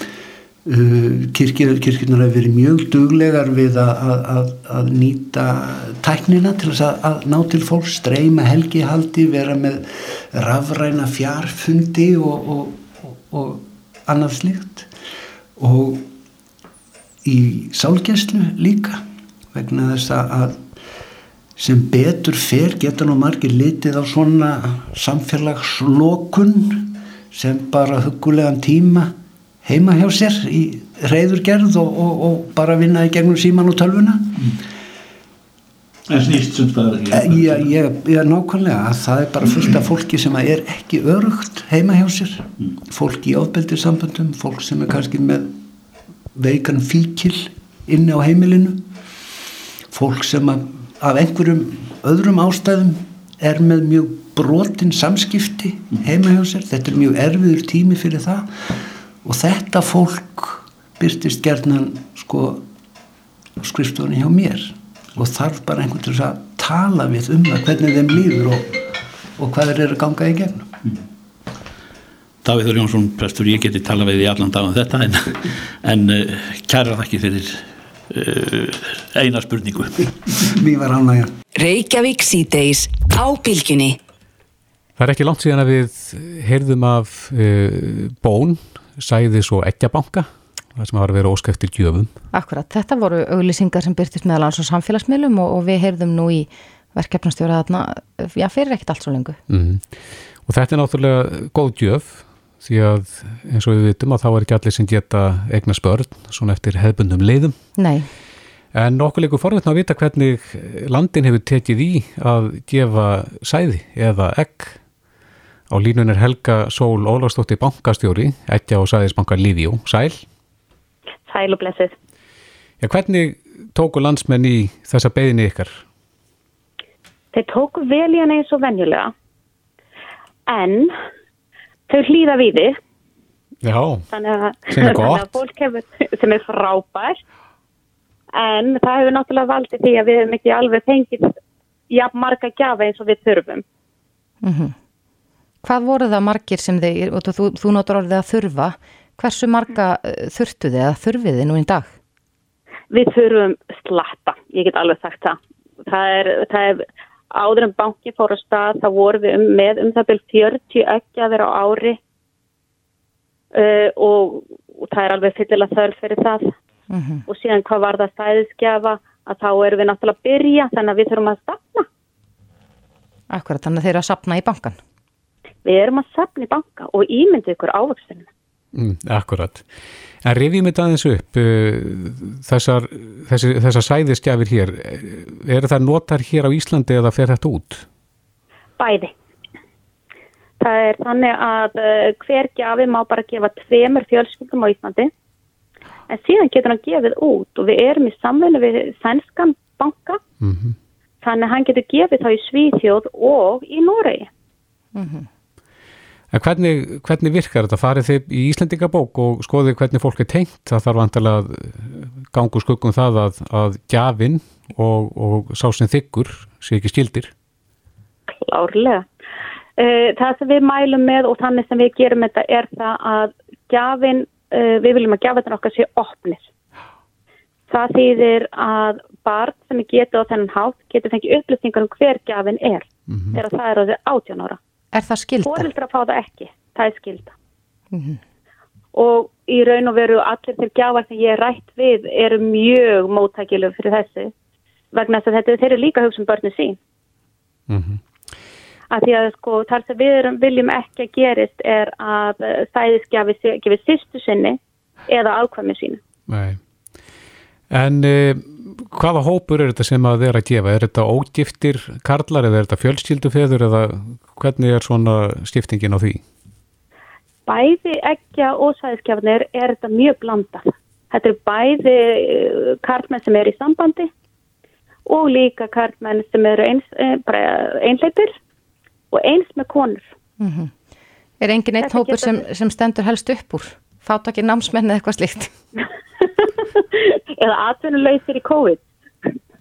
Uh, 0.65 1.09
kirkir, 1.37 1.75
kirkirnar 1.77 2.23
hefur 2.23 2.39
verið 2.39 2.55
mjög 2.55 2.79
duglegar 2.93 3.51
við 3.53 3.75
að, 3.77 3.99
að, 4.33 4.47
að 4.73 4.87
nýta 4.97 5.43
tæknina 6.05 6.55
til 6.57 6.71
að, 6.73 7.03
að 7.05 7.27
ná 7.29 7.37
til 7.51 7.61
fólk, 7.61 7.85
streyma 7.93 8.47
helgihaldi, 8.47 9.27
vera 9.29 9.53
með 9.59 9.83
rafræna 10.33 11.05
fjarfundi 11.05 12.07
og, 12.17 12.49
og, 12.55 13.05
og, 13.05 13.13
og 13.29 14.09
annað 14.09 14.39
slikt 14.39 14.87
og 15.61 15.99
í 17.29 17.37
sálgjæslu 17.73 18.41
líka 18.57 19.03
vegna 19.55 19.93
þess 19.93 20.11
að 20.15 20.55
sem 21.55 21.79
betur 21.91 22.35
fer 22.35 22.75
geta 22.79 23.07
nú 23.07 23.15
margir 23.15 23.53
litið 23.55 23.99
á 23.99 24.03
svona 24.03 24.49
samfélagslokun 24.99 26.55
sem 27.31 27.59
bara 27.71 28.01
hugulegan 28.03 28.59
tíma 28.63 29.13
heima 29.69 29.95
hjá 29.97 30.09
sér 30.13 30.39
í 30.51 30.61
reyðurgerð 31.09 31.75
og, 31.79 31.99
og, 32.05 32.23
og 32.27 32.39
bara 32.55 32.77
vinna 32.79 33.05
í 33.07 33.11
gegnum 33.13 33.37
síman 33.39 33.71
og 33.71 33.77
tölvuna. 33.79 34.19
En 36.05 36.21
snýst 36.21 36.59
sem 36.59 36.69
Eh, 36.75 37.23
ég, 37.33 37.63
ég, 37.71 37.85
ég 38.13 38.27
nákvæmlega. 38.29 38.91
Að 38.91 38.99
það 39.01 39.21
er 39.23 39.29
bara 39.33 39.49
fullt 39.49 39.77
af 39.79 39.87
fólki 39.89 40.19
sem 40.21 40.35
er 40.37 40.61
ekki 40.69 41.01
örugt 41.01 41.63
heima 41.71 41.97
hjá 41.97 42.05
sér. 42.13 42.35
Fólk 42.93 43.25
í 43.25 43.33
ofbeldissamböndum 43.39 44.35
fólk 44.37 44.61
sem 44.61 44.83
er 44.85 44.91
kannski 44.91 45.23
með 45.23 45.47
veikan 46.35 46.83
fíkil 46.83 47.33
inni 47.87 48.13
á 48.13 48.21
heimilinu 48.21 48.75
fólk 49.95 50.25
sem 50.27 50.49
af 50.49 51.17
einhverjum 51.19 51.63
öðrum 52.05 52.41
ástæðum 52.43 52.93
er 53.39 53.61
með 53.63 53.87
mjög 53.89 54.11
brotin 54.35 54.91
samskipti 54.95 55.75
heima 56.05 56.33
hjá 56.35 56.43
sér. 56.51 56.65
Þetta 56.67 56.91
er 56.91 56.99
mjög 56.99 57.19
erfiður 57.25 57.65
tími 57.71 57.97
fyrir 57.99 58.23
það. 58.23 58.49
Og 59.25 59.37
þetta 59.39 59.81
fólk 59.85 60.47
byrtist 60.99 61.43
gerðnan 61.45 61.93
sko 62.19 62.57
skrifstofunni 63.63 64.19
hjá 64.21 64.29
mér. 64.31 64.61
Og 65.15 65.29
þarf 65.31 65.61
bara 65.67 65.85
einhvern 65.85 66.03
til 66.03 66.15
að 66.19 66.41
tala 66.59 67.07
við 67.11 67.31
um 67.35 67.45
það 67.47 67.67
hvernig 67.69 67.99
þeim 67.99 68.11
líður 68.11 68.49
og, 68.55 68.79
og 69.39 69.53
hvað 69.55 69.71
þeir 69.71 69.83
eru 69.85 69.95
að 69.95 70.01
ganga 70.03 70.31
í 70.31 70.39
gegnum. 70.41 70.97
Davíður 72.45 72.77
Jónsson, 72.77 73.07
prestur, 73.17 73.47
ég 73.49 73.63
geti 73.63 73.79
talað 73.81 74.11
við 74.11 74.25
í 74.25 74.27
allan 74.29 74.51
dag 74.53 74.67
um 74.67 74.75
þetta 74.75 74.99
en, 75.01 75.15
en 75.93 76.03
uh, 76.13 76.35
kæra 76.69 76.99
þakki 76.99 77.21
fyrir 77.23 77.47
eina 79.15 79.41
spurningu 79.43 79.87
Mér 80.65 80.79
var 80.83 80.93
ánægja 80.99 81.31
Reykjavík 81.55 82.19
síðdeis 82.19 82.89
á 83.15 83.31
bylginni. 83.39 83.93
Það 84.95 85.05
er 85.05 85.11
ekki 85.13 85.27
langt 85.27 85.43
síðan 85.43 85.61
að 85.61 85.69
við 85.71 85.99
heyrðum 86.43 86.83
af 86.87 87.13
uh, 87.31 88.09
bón, 88.23 88.57
sæðis 88.99 89.53
og 89.55 89.63
ekkjabanka, 89.67 90.25
það 90.73 90.89
sem 90.89 90.99
hafa 90.99 91.15
verið 91.15 91.31
óskæftir 91.31 91.71
gjöfum. 91.77 92.09
Akkurat, 92.35 92.67
þetta 92.75 92.97
voru 92.99 93.21
auglýsingar 93.37 93.87
sem 93.87 93.95
byrtist 93.95 94.27
meðal 94.27 94.49
hans 94.49 94.59
á 94.59 94.67
samfélagsmiðlum 94.67 95.39
og, 95.43 95.53
og 95.61 95.65
við 95.69 95.81
heyrðum 95.85 96.11
nú 96.17 96.27
í 96.35 96.41
verkefnastjóra 96.95 97.61
þarna, 97.61 97.85
já, 98.35 98.47
fyrir 98.51 98.75
ekkert 98.75 98.91
allt 98.91 99.07
svo 99.07 99.15
lengu. 99.15 99.35
Mm. 99.51 99.79
Og 100.45 100.59
þetta 100.59 100.75
er 100.75 100.83
náttúrulega 100.83 101.43
góð 101.55 101.71
gjöf 101.79 102.11
því 102.63 102.77
að 102.85 103.09
eins 103.51 103.67
og 103.67 103.75
við 103.75 103.89
vitum 103.89 104.15
að 104.15 104.23
þá 104.23 104.29
er 104.31 104.45
ekki 104.45 104.55
allir 104.59 104.75
sem 104.75 104.87
geta 104.89 105.25
eigna 105.53 105.75
spörn 105.75 106.21
svona 106.29 106.55
eftir 106.55 106.79
hefbundum 106.79 107.23
leiðum. 107.25 107.53
Nei, 107.81 107.99
En 108.75 108.99
okkur 108.99 109.23
líkur 109.23 109.39
forvetna 109.39 109.71
að 109.71 109.77
vita 109.79 109.95
hvernig 109.95 110.43
landin 110.91 111.23
hefur 111.29 111.43
tekið 111.47 111.81
í 111.83 111.91
að 112.19 112.49
gefa 112.67 113.05
sæði 113.39 113.77
eða 113.95 114.33
egg. 114.41 114.65
Á 115.71 115.75
línun 115.79 116.11
er 116.11 116.19
Helga 116.19 116.57
Sól 116.67 117.07
Ólafsdóttir 117.07 117.57
bankastjóri, 117.61 118.33
ekki 118.51 118.75
á 118.75 118.83
sæðisbanka 118.83 119.39
Lífjó. 119.39 119.77
Sæl. 119.87 120.11
Sæl 121.31 121.55
og 121.55 121.61
blessið. 121.63 121.95
Já, 122.83 122.89
hvernig 122.91 123.37
tóku 123.79 124.03
landsmenn 124.03 124.43
í 124.43 124.57
þessa 124.83 125.13
beðinni 125.15 125.47
ykkar? 125.47 125.71
Þeir 127.31 127.47
tóku 127.55 127.87
vel 127.87 128.11
í 128.11 128.19
hann 128.19 128.35
eins 128.35 128.51
og 128.51 128.59
venjulega 128.59 129.13
en 130.51 130.91
þau 131.93 132.01
hlýða 132.09 132.35
við 132.41 132.59
þið 132.59 132.81
Já, 133.65 133.79
þannig 134.11 134.31
að, 134.35 134.45
Sem 134.73 134.83
er 134.83 134.93
þannig 134.97 134.99
gott. 134.99 135.21
að 135.21 135.33
fólk 135.37 135.61
hefur 135.63 135.83
sem 136.21 136.35
er 136.35 136.45
frábært 136.45 137.25
en 138.35 138.73
það 138.83 138.97
hefur 138.99 139.15
náttúrulega 139.15 139.51
valdið 139.53 139.83
því 139.85 139.93
að 140.01 140.09
við 140.09 140.19
hefum 140.19 140.37
ekki 140.39 140.53
alveg 140.55 140.87
fengið 140.89 141.27
jafn 141.95 142.19
marga 142.19 142.49
gjafa 142.57 142.83
eins 142.87 142.99
og 142.99 143.07
við 143.07 143.21
þurfum. 143.27 143.61
hvað 145.65 145.85
voru 145.87 146.09
það 146.11 146.23
margir 146.27 146.61
sem 146.61 146.79
þið, 146.81 147.13
og 147.15 147.29
þú, 147.29 147.47
þú 147.61 147.71
notur 147.77 147.99
orðið 148.01 148.17
að 148.19 148.29
þurfa, 148.33 148.67
hversu 149.21 149.47
marga 149.49 149.87
eh, 150.03 150.27
þurftu 150.35 150.69
þið 150.73 150.81
eða 150.83 150.97
þurfið 151.05 151.39
þið 151.39 151.47
nú 151.49 151.57
í 151.61 151.65
dag? 151.69 151.87
Við 152.93 153.11
þurfum 153.15 153.55
slatta, 153.79 154.35
ég 154.53 154.67
get 154.67 154.77
alveg 154.77 154.99
sagt 155.01 155.21
það. 155.25 155.39
Það 155.89 156.11
er, 156.19 156.29
það 156.51 156.67
er 156.69 156.83
áður 157.35 157.67
en 157.67 157.75
banki 157.77 158.13
fór 158.15 158.33
á 158.33 158.37
stað, 158.39 158.81
þá 158.83 158.87
vorum 158.95 159.23
við 159.25 159.37
um, 159.37 159.45
með 159.59 159.81
um 159.83 159.91
það 159.95 160.07
byrjum 160.11 160.29
40 160.35 160.85
ekki 160.95 161.23
að 161.23 161.33
vera 161.35 161.47
á 161.47 161.53
ári 161.65 161.93
uh, 163.55 163.89
og, 163.95 164.39
og 164.79 164.93
það 164.93 165.03
er 165.03 165.15
alveg 165.17 165.37
fyllilega 165.39 165.79
þörf 165.79 165.99
fyrir 166.03 166.23
það. 166.23 166.47
Og 167.25 167.37
síðan 167.39 167.63
hvað 167.65 167.81
var 167.81 167.97
það 167.97 168.11
stæðisgjafa 168.13 168.97
að 169.25 169.39
þá 169.41 169.49
erum 169.65 169.79
við 169.81 169.87
náttúrulega 169.89 170.19
að 170.19 170.27
byrja 170.27 170.67
þannig 170.73 170.91
að 170.91 170.99
við 170.99 171.07
þurfum 171.11 171.31
að 171.31 171.39
stafna. 171.41 171.85
Akkurat, 173.35 173.63
þannig 173.63 173.81
að 173.81 173.87
þeir 173.87 173.95
eru 173.95 174.03
að 174.03 174.09
sapna 174.11 174.37
í 174.37 174.43
bankan. 174.45 174.75
Við 175.65 175.79
erum 175.81 176.01
að 176.01 176.11
safna 176.13 176.45
í 176.45 176.51
banka 176.51 176.89
og 176.93 177.09
ímyndið 177.09 177.55
ykkur 177.55 177.73
ávöxtunum. 177.73 178.27
Mm, 178.75 178.95
akkurat. 179.17 179.61
En 180.25 180.37
rifjum 180.37 180.69
þetta 180.69 180.85
aðeins 180.85 181.05
upp, 181.09 181.39
uh, 181.41 182.37
þessar, 182.45 182.87
þessi, 183.29 183.51
þessar 183.65 183.87
sæðisgjafir 183.89 184.53
hér, 184.53 184.73
eru 185.57 185.71
það 185.71 185.85
notar 185.89 186.23
hér 186.25 186.49
á 186.49 186.55
Íslandi 186.55 186.97
eða 186.99 187.13
fer 187.15 187.33
þetta 187.33 187.51
út? 187.51 187.81
Bæði. 188.81 189.11
Það 190.63 190.85
er 190.87 191.03
þannig 191.03 191.43
að 191.49 191.77
uh, 191.81 192.07
hver 192.25 192.49
gjafi 192.57 192.87
má 192.89 193.01
bara 193.09 193.27
gefa 193.27 193.51
tveimur 193.65 194.07
fjölskyldum 194.09 194.65
á 194.65 194.71
Íslandi 194.71 195.11
en 196.05 196.19
síðan 196.25 196.49
getur 196.53 196.73
hann 196.73 196.85
gefið 196.85 197.13
út 197.25 197.61
og 197.61 197.69
við 197.69 197.79
erum 197.81 198.09
í 198.09 198.17
samfunni 198.21 198.61
við 198.61 198.81
sænskan 199.01 199.55
banka 199.81 200.19
Mm 200.39 200.75
þannig 201.25 201.47
að 201.47 201.53
hann 201.53 201.67
getur 201.69 201.87
gefið 201.93 202.23
þá 202.23 202.29
í 202.31 202.41
Svíþjóð 202.49 203.07
og 203.13 203.65
í 203.65 203.81
Noregi. 203.83 204.27
En 206.35 206.41
hvernig, 206.43 206.99
hvernig 207.07 207.31
virkar 207.31 207.63
þetta? 207.63 207.77
Farið 207.79 208.07
þið 208.09 208.33
í 208.35 208.41
Íslendingabók 208.49 209.19
og 209.23 209.43
skoðið 209.45 209.77
hvernig 209.79 210.01
fólk 210.03 210.19
er 210.19 210.27
tengt? 210.33 210.57
Það 210.67 210.81
þarf 210.83 210.99
vantilega 210.99 211.37
að 211.39 211.45
gangu 212.35 212.61
skuggum 212.63 212.95
það 212.95 213.19
að, 213.21 213.39
að 213.55 213.77
gjafinn 213.93 214.35
og, 214.75 215.13
og 215.15 215.53
sá 215.55 215.69
sem 215.77 215.91
þykkur 215.93 216.33
sé 216.59 216.79
ekki 216.81 216.91
skildir. 216.91 217.29
Klárlega. 218.33 219.05
Uh, 219.79 220.11
það 220.19 220.41
sem 220.41 220.51
við 220.51 220.67
mælum 220.67 221.07
með 221.07 221.29
og 221.29 221.39
þannig 221.39 221.69
sem 221.69 221.79
við 221.79 221.95
gerum 222.01 222.27
þetta 222.27 222.45
er 222.59 222.67
það 222.75 223.07
að 223.13 223.33
gjafin, 223.71 224.21
uh, 224.55 224.75
við 224.83 224.99
viljum 224.99 225.15
að 225.15 225.25
gjafin 225.29 225.57
okkar 225.59 225.75
sé 225.77 225.89
opnir. 226.03 226.51
Það 227.71 227.97
þýðir 227.97 228.49
að 228.65 229.03
barn 229.27 229.55
sem 229.69 229.79
er 229.79 229.91
getið 229.91 230.19
á 230.19 230.29
þennan 230.29 230.53
hátt 230.53 230.79
getur 230.91 231.15
fengið 231.15 231.39
upplýsingar 231.39 231.87
um 231.87 231.91
hver 231.95 232.23
gjafin 232.27 232.59
er 232.59 232.83
þegar 233.07 233.53
það 233.55 233.67
er 233.71 233.79
á 233.79 233.83
því 233.87 234.01
18 234.03 234.47
ára. 234.49 234.63
Er 234.95 235.03
það 235.03 235.21
skilda? 235.23 235.49
Fóreldra 235.49 235.89
fá 235.91 235.99
það 235.99 236.21
ekki, 236.21 236.49
það 236.77 236.89
er 236.89 236.97
skilda. 237.01 237.37
Og 239.05 239.29
í 239.51 239.59
raun 239.67 239.91
og 239.91 239.97
veru 239.97 240.21
allir 240.23 240.55
til 240.57 240.71
gjafar 240.79 241.05
sem 241.09 241.19
ég 241.19 241.35
er 241.35 241.43
rætt 241.43 241.77
við 241.79 242.07
eru 242.09 242.39
mjög 242.39 243.11
móttækileg 243.11 243.75
fyrir 243.75 243.97
þessu 243.99 244.27
vegna 244.95 245.19
þess 245.19 245.33
að 245.33 245.37
þetta, 245.41 245.57
þeir 245.61 245.73
eru 245.73 245.83
líka 245.83 246.01
að 246.01 246.07
hugsa 246.09 246.21
um 246.23 246.29
börnu 246.29 246.51
sín. 246.55 246.77
Mm 247.67 247.97
að 248.93 249.05
því 249.05 249.15
að 249.19 249.29
sko 249.35 249.61
þar 249.69 249.85
sem 249.87 249.99
við 249.99 250.17
erum, 250.19 250.37
viljum 250.41 250.71
ekki 250.73 251.05
að 251.05 251.15
gerist 251.17 251.65
er 251.65 251.91
að 252.01 252.43
stæðisgjafi 252.71 253.37
gefið 253.63 253.85
sýstu 253.85 254.21
sinni 254.23 254.55
eða 255.11 255.39
ákvæmi 255.41 255.75
sínu. 255.79 255.99
Nei. 256.31 256.55
En 257.75 257.99
uh, 258.07 258.37
hvaða 258.95 259.23
hópur 259.25 259.61
er 259.61 259.71
þetta 259.73 259.87
sem 259.87 260.07
að 260.07 260.25
þeir 260.25 260.39
að 260.39 260.47
gefa? 260.49 260.73
Er 260.73 260.85
þetta 260.85 261.07
ógiftir 261.09 261.81
karlar 262.07 262.47
eða 262.47 262.61
er 262.61 262.67
þetta 262.67 262.81
fjölskyldufeður 262.83 263.67
eða 263.67 263.83
hvernig 264.39 264.75
er 264.75 264.85
svona 264.85 265.17
skiptingin 265.47 265.95
á 265.95 265.99
því? 266.01 266.13
Bæði 267.45 267.99
ekja 268.09 268.53
og 268.57 268.73
stæðisgjafinir 268.79 269.47
er 269.53 269.75
þetta 269.75 269.91
mjög 269.93 270.21
blandað. 270.23 270.71
Þetta 271.13 271.31
er 271.31 271.41
bæði 271.47 271.95
eh, 271.95 272.71
karlmenn 272.85 273.23
sem 273.23 273.37
er 273.39 273.51
í 273.51 273.55
sambandi 273.59 274.07
og 275.15 275.27
líka 275.29 275.67
karlmenn 275.71 276.23
sem 276.33 276.47
eru 276.49 276.65
eins, 276.65 276.87
eh, 276.97 277.19
bara 277.27 277.43
einleipir 277.85 278.33
og 279.13 279.21
eins 279.21 279.51
með 279.55 279.69
konur. 279.75 280.07
Er 281.39 281.53
engin 281.53 281.77
eitt 281.77 281.93
hópur 281.93 282.17
sem, 282.19 282.41
sem 282.57 282.71
stendur 282.73 283.05
helst 283.05 283.29
upp 283.29 283.59
úr? 283.59 283.69
Fátakir 284.05 284.45
námsmenn 284.45 284.89
eða 284.89 284.99
eitthvað 284.99 285.19
slíkt? 285.19 285.47
eða 287.43 287.59
atvinnuleysir 287.69 288.39
í 288.39 288.43
COVID. 288.45 288.81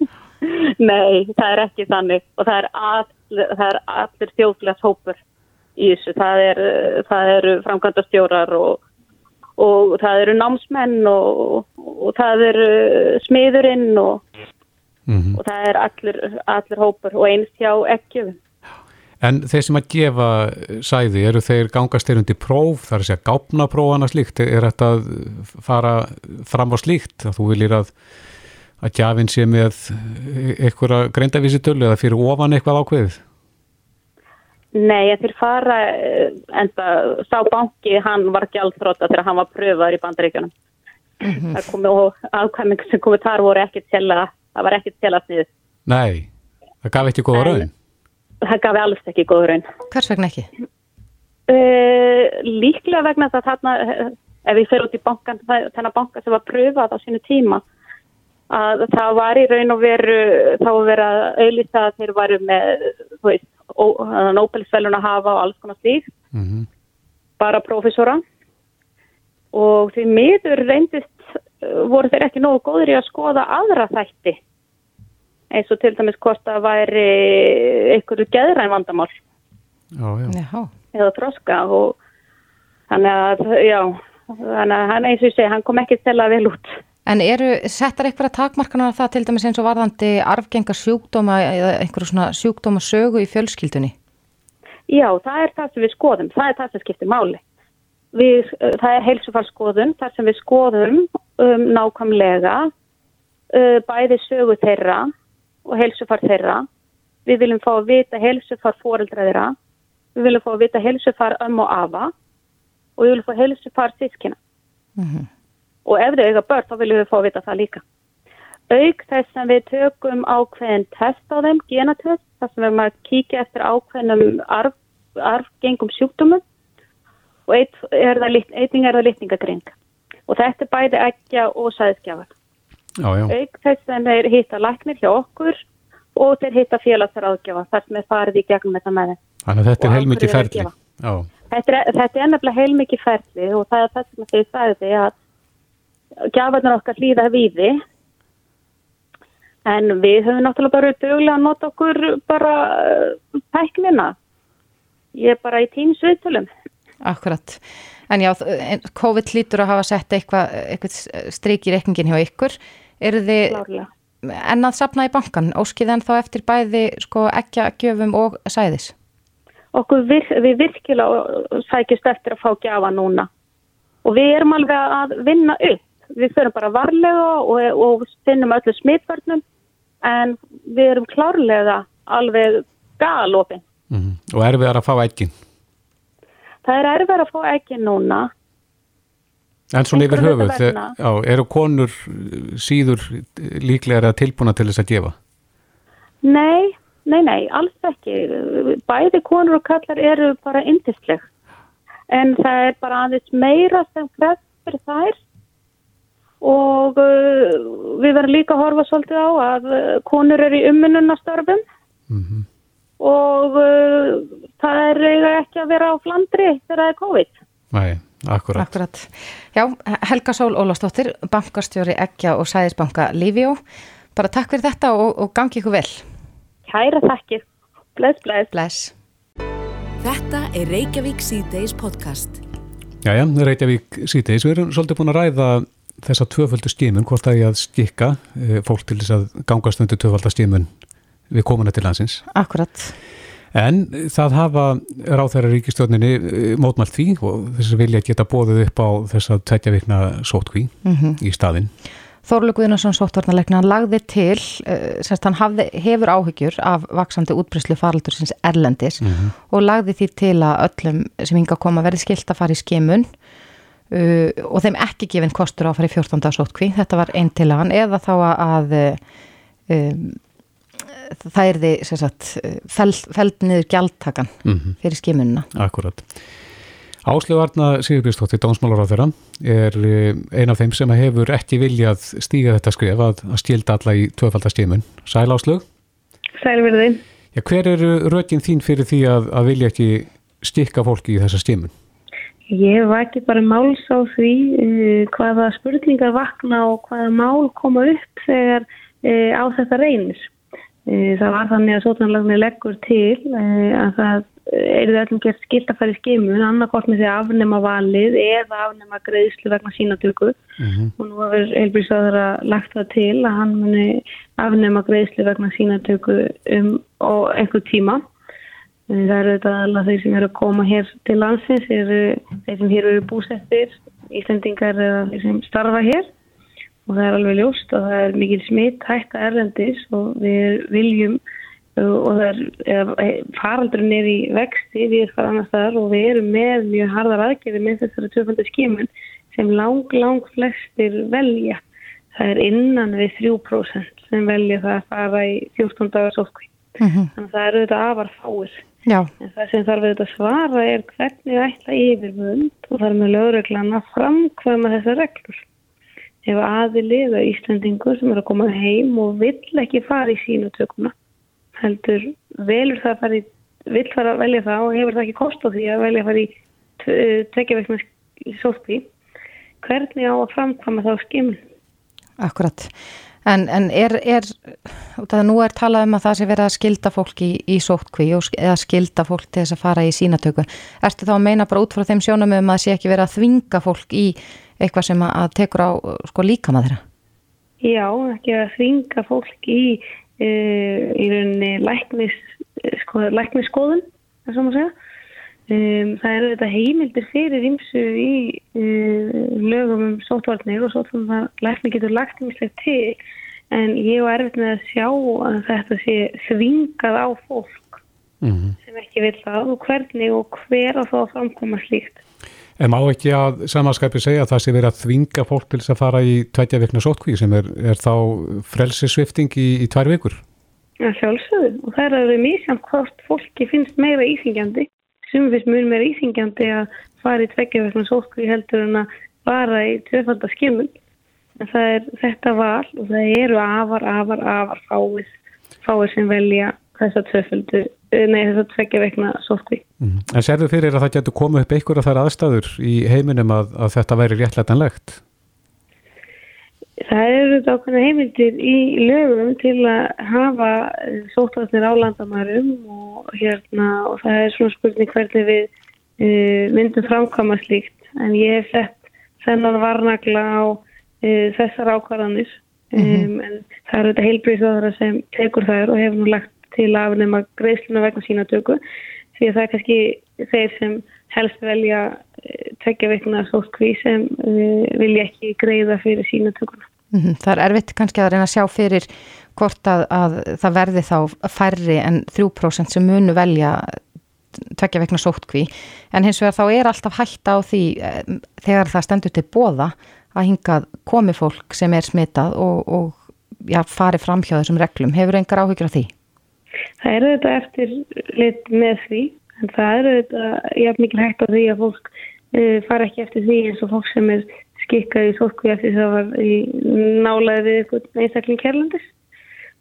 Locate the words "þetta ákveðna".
447.35-447.83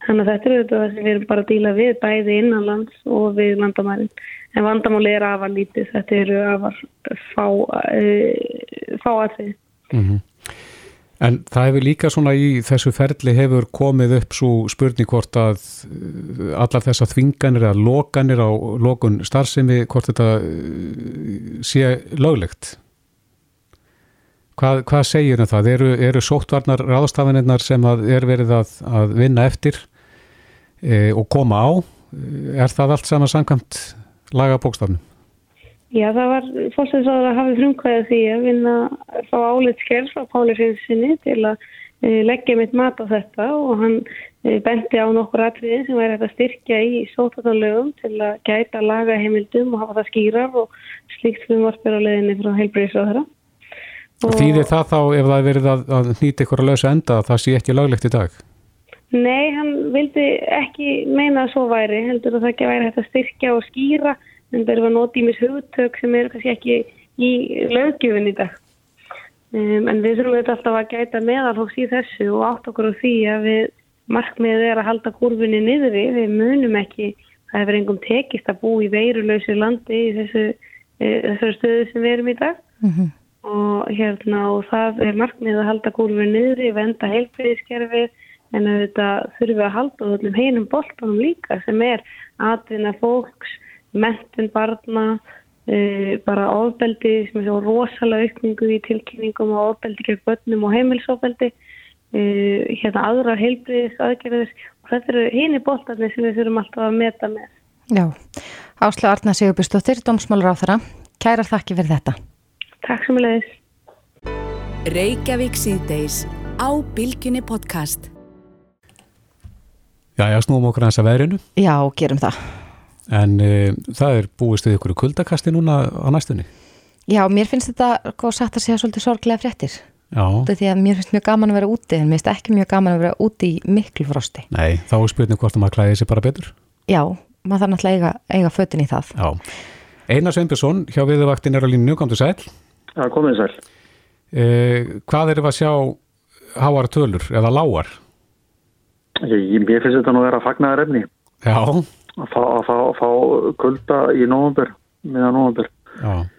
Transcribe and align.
Þannig 0.04 0.26
að 0.26 0.30
þetta 0.34 0.50
eru 0.50 0.62
þetta 0.62 0.80
sem 0.92 1.06
við 1.06 1.14
erum 1.14 1.28
bara 1.30 1.44
að 1.44 1.52
díla 1.52 1.74
við 1.78 1.92
bæði 2.02 2.38
innanlands 2.42 3.04
og 3.08 3.38
við 3.38 3.54
landamærin. 3.62 4.10
En 4.54 4.66
vandamáli 4.68 5.14
er 5.16 5.24
afar 5.26 5.52
lítið, 5.54 5.88
þetta 5.94 6.18
eru 6.20 6.42
afar 6.52 6.82
fá, 7.32 7.46
uh, 7.48 8.98
fá 9.04 9.12
aðrið. 9.14 9.56
Mm 9.94 10.20
En 11.24 11.40
það 11.48 11.68
hefur 11.70 11.86
líka 11.86 12.10
svona 12.12 12.34
í 12.36 12.60
þessu 12.68 12.92
ferli 12.96 13.32
hefur 13.38 13.70
komið 13.72 14.18
upp 14.18 14.36
svo 14.36 14.52
spurning 14.72 15.08
hvort 15.08 15.38
að 15.40 15.62
uh, 15.88 16.50
allar 16.60 16.84
þessar 16.84 17.12
þvinganir 17.14 17.68
eða 17.70 17.80
lokanir 17.80 18.42
á 18.44 18.52
lokun 18.84 19.22
starfsemi, 19.24 19.86
hvort 19.88 20.10
þetta 20.12 20.30
uh, 20.42 21.62
sé 21.64 21.94
löglegt. 22.20 22.76
Hvað, 24.60 24.84
hvað 24.90 25.08
segir 25.10 25.42
um 25.42 25.50
það? 25.50 25.72
Eru, 25.74 25.94
eru 26.10 26.22
sóttvarnar 26.22 26.84
ráðstafinirnar 26.86 27.64
sem 27.64 27.88
að 27.90 28.06
er 28.14 28.28
verið 28.30 28.54
að, 28.60 28.76
að 28.86 29.16
vinna 29.18 29.48
eftir 29.50 29.80
e, 30.84 31.10
og 31.10 31.26
koma 31.34 31.58
á? 31.58 31.72
Er 32.62 32.70
það 32.70 32.94
allt 32.94 33.10
saman 33.10 33.32
samkvæmt 33.32 33.80
lagabókstafnum? 34.38 35.02
Já, 35.94 36.08
það 36.10 36.30
var 36.32 36.46
fólksæðisáður 36.74 37.28
að 37.30 37.36
hafi 37.38 37.56
frumkvæðið 37.60 38.06
því 38.10 38.20
að 38.34 38.46
vinna 38.48 38.74
að 39.14 39.26
fá 39.30 39.36
álit 39.46 39.82
skerf 39.84 40.14
frá 40.16 40.24
Páli 40.32 40.56
Finnsinni 40.58 41.18
til 41.22 41.36
að 41.46 41.68
e, 42.02 42.24
leggja 42.26 42.56
mitt 42.58 42.74
mat 42.74 42.98
á 42.98 43.06
þetta 43.12 43.46
og 43.54 43.84
hann 43.84 44.00
e, 44.02 44.56
benti 44.66 44.98
á 44.98 45.06
nokkur 45.14 45.44
atriði 45.46 45.84
sem 45.86 46.00
væri 46.00 46.16
hægt 46.16 46.26
að 46.26 46.34
styrkja 46.34 46.80
í 46.82 47.04
sótatanlögum 47.14 47.94
til 48.02 48.14
að 48.18 48.42
gæta 48.50 48.82
laga 48.82 49.20
heimildum 49.22 49.78
og 49.78 49.86
hafa 49.86 50.00
það 50.00 50.10
skýrar 50.10 50.60
og 50.64 50.82
slíkt 51.20 51.46
frumvarpir 51.46 52.00
á 52.02 52.06
leðinni 52.08 52.40
frá 52.42 52.52
heilbreyðisráðara. 52.58 53.26
Þýðir 54.24 54.70
það 54.74 54.90
þá 54.90 55.00
ef 55.04 55.30
það 55.30 55.38
er 55.38 55.48
verið 55.52 55.72
að, 55.76 55.88
að 55.94 56.12
nýta 56.24 56.46
ykkur 56.48 56.64
að 56.64 56.70
lausa 56.72 56.98
enda 56.98 57.22
að 57.22 57.26
það 57.30 57.46
sé 57.46 57.58
ekki 57.60 57.78
löglegt 57.78 58.10
í 58.10 58.16
dag? 58.18 58.44
Nei, 59.14 59.54
hann 59.54 59.74
vildi 59.94 60.30
ekki 60.50 61.04
meina 61.06 61.46
að 61.46 61.54
svo 61.54 61.68
væri, 61.70 62.06
heldur 62.08 62.40
að 62.40 62.48
það 62.48 62.54
ekki 62.56 62.70
væri 62.72 62.86
hægt 62.88 63.04
að 63.04 63.12
styrkja 63.12 63.52
og 63.54 63.68
skýra 63.68 64.14
en 64.54 64.66
það 64.66 64.74
eru 64.76 64.90
að 64.90 64.98
nota 64.98 65.20
ímis 65.20 65.40
hugtök 65.42 65.98
sem 66.00 66.16
eru 66.16 66.34
kannski 66.34 66.54
ekki 66.54 66.78
í 67.18 67.32
löggjöfin 67.74 68.32
í 68.32 68.36
dag. 68.38 68.58
Um, 69.54 69.88
en 69.90 70.02
við 70.02 70.20
þurfum 70.20 70.40
þetta 70.40 70.56
alltaf 70.56 70.80
að 70.80 70.92
gæta 70.94 71.22
meðalhóks 71.22 71.78
í 71.78 71.88
þessu 71.92 72.30
og 72.34 72.46
átt 72.48 72.70
okkur 72.72 72.90
á 72.90 72.94
því 73.02 73.16
að 73.30 73.48
við 73.48 73.64
markmiðið 74.14 74.68
er 74.72 74.82
að 74.82 74.88
halda 74.90 75.14
kurvinni 75.20 75.62
niðri, 75.64 76.06
við 76.18 76.34
munum 76.34 76.78
ekki, 76.80 77.14
það 77.52 77.62
hefur 77.62 77.78
engum 77.80 78.00
tekist 78.04 78.50
að 78.50 78.62
bú 78.64 78.72
í 78.84 78.90
veirulausu 78.94 79.56
landi 79.56 80.00
í 80.10 80.14
þessu, 80.18 80.46
e, 81.00 81.08
þessu 81.28 81.52
stöðu 81.60 81.86
sem 81.92 82.06
við 82.06 82.16
erum 82.18 82.32
í 82.34 82.38
dag 82.42 82.62
Mm 82.84 82.90
-hmm. 82.90 83.10
og 83.48 83.88
hérna 83.98 84.40
og 84.52 84.66
það 84.68 85.00
er 85.08 85.16
markmiðið 85.22 85.60
að 85.60 85.70
halda 85.72 85.92
kurvinni 85.92 86.32
niðri, 86.34 86.74
venda 86.76 87.08
heilbreyðiskerfið 87.08 88.10
en 88.54 88.68
auðvitað 88.68 89.30
þurfum 89.38 89.58
við 89.60 89.66
að 89.68 89.76
halda 89.78 90.10
öllum 90.16 90.36
heinum 90.36 90.66
boltanum 90.74 91.20
líka 91.20 91.62
sem 91.66 91.82
er 91.82 92.04
atvinna 92.40 92.94
fólks, 93.00 93.52
mentun 93.94 94.50
barna, 94.54 95.06
uh, 95.18 96.12
bara 96.28 96.50
ofbeldi 96.52 97.16
sem 97.30 97.42
er 97.42 97.48
svo 97.48 97.60
rosalega 97.64 98.30
aukningu 98.30 98.70
í 98.76 98.82
tilkynningum 98.88 99.54
og 99.54 99.74
ofbeldi 99.76 100.08
gegn 100.10 100.24
börnum 100.28 100.68
og 100.68 100.76
heimilsofbeldi, 100.76 101.52
uh, 101.54 102.62
hérna 102.82 103.08
aðrar 103.10 103.42
heilbriðis 103.42 104.00
aðgerðis 104.02 104.54
og 104.84 104.94
þetta 104.94 105.16
eru 105.16 105.26
hini 105.34 105.64
boltarnir 105.64 106.14
sem 106.16 106.28
við 106.28 106.40
þurfum 106.42 106.62
alltaf 106.64 106.88
að 106.88 107.00
meta 107.02 107.32
með. 107.32 107.50
Já, 107.94 108.06
Ásla 108.84 109.12
Arna 109.12 109.34
Sigurbjörnsdóttir, 109.36 110.00
dómsmálur 110.06 110.52
á 110.52 110.60
þeirra. 110.60 110.80
Kærar 111.24 111.48
þakki 111.48 111.78
fyrir 111.78 111.92
þetta. 111.98 112.16
Takk 112.88 113.06
sem 113.08 113.20
leiðis. 113.20 113.52
Reykjavík 114.92 115.56
síðdeis 115.56 116.24
á 116.60 116.70
Bilginni 116.96 117.40
podcast. 117.40 118.10
Já, 120.20 120.28
já, 120.30 120.38
snúum 120.46 120.68
okkur 120.70 120.90
að 120.90 121.08
veðrinu. 121.08 121.40
Já, 121.58 121.80
gerum 121.98 122.20
það. 122.22 122.63
En 123.12 123.40
e, 123.44 123.74
það 123.92 124.20
er 124.20 124.30
búist 124.40 124.68
við 124.68 124.78
ykkur 124.78 124.94
kuldakasti 125.02 125.52
núna 125.52 125.82
á 125.92 126.08
næstunni. 126.14 126.46
Já, 127.12 127.26
mér 127.28 127.50
finnst 127.52 127.74
þetta, 127.74 128.14
hvað 128.16 128.38
sagt 128.38 128.56
að 128.58 128.64
segja, 128.64 128.80
svolítið 128.80 129.04
sorglega 129.04 129.42
fréttir. 129.44 129.74
Já, 130.14 130.24
Þetta 130.24 130.54
er 130.54 130.60
því 130.60 130.70
að 130.72 130.82
mér 130.86 130.98
finnst 131.00 131.14
mjög 131.16 131.26
gaman 131.26 131.52
að 131.52 131.58
vera 131.58 131.70
úti, 131.74 131.98
en 131.98 132.08
mér 132.08 132.20
finnst 132.22 132.32
ekki 132.32 132.56
mjög 132.56 132.68
gaman 132.70 132.94
að 132.96 133.04
vera 133.04 133.20
úti 133.26 133.50
í 133.50 133.62
miklu 133.66 134.06
frosti. 134.08 134.46
nei, 134.54 134.78
þá 134.88 134.96
er 135.00 135.12
spurning 135.12 135.40
hvort 135.42 135.58
að 135.58 135.64
maður 135.64 135.76
klæði 135.78 135.96
sér 136.00 136.10
bara 136.12 136.24
betur. 136.24 136.52
Já, 136.88 137.02
maður 137.44 137.64
þarf 137.64 137.74
náttúrulega 137.74 137.98
eiga, 137.98 138.12
eiga 138.38 138.52
fötin 138.54 138.84
í 138.84 138.88
það. 138.88 139.10
Já. 139.18 139.30
Einar 140.14 140.36
Sveinbjörnsson 140.36 140.86
hjá 140.94 141.04
viðvaktin 141.10 141.58
er 141.58 141.66
á 141.66 141.68
línu, 141.68 141.98
til 141.98 142.20
sæl. 142.20 142.36
Já, 142.94 143.04
komið 143.10 143.42
sæl. 143.42 143.52
Eh, 144.34 144.94
hvað 145.10 145.34
erum 145.34 145.48
við 145.48 145.52
að 145.52 145.60
sjá 145.60 145.72
háar 146.62 146.90
tölur 146.94 147.28
eða 147.34 147.52
lágar? 147.54 147.90
Ég, 149.24 149.62
mér 149.66 149.82
finnst 149.82 150.00
þetta 150.00 150.14
nú 150.14 150.22
að 150.22 150.30
vera 150.30 150.42
að. 150.44 151.04
Já, 151.44 151.58
Að 152.22 152.68
fá, 153.00 153.10
kulda 153.58 154.00
í 154.14 154.28
nóvambur, 154.30 154.70
miðan 155.02 155.34
nóvambur. 155.34 155.70
já, 156.02 156.30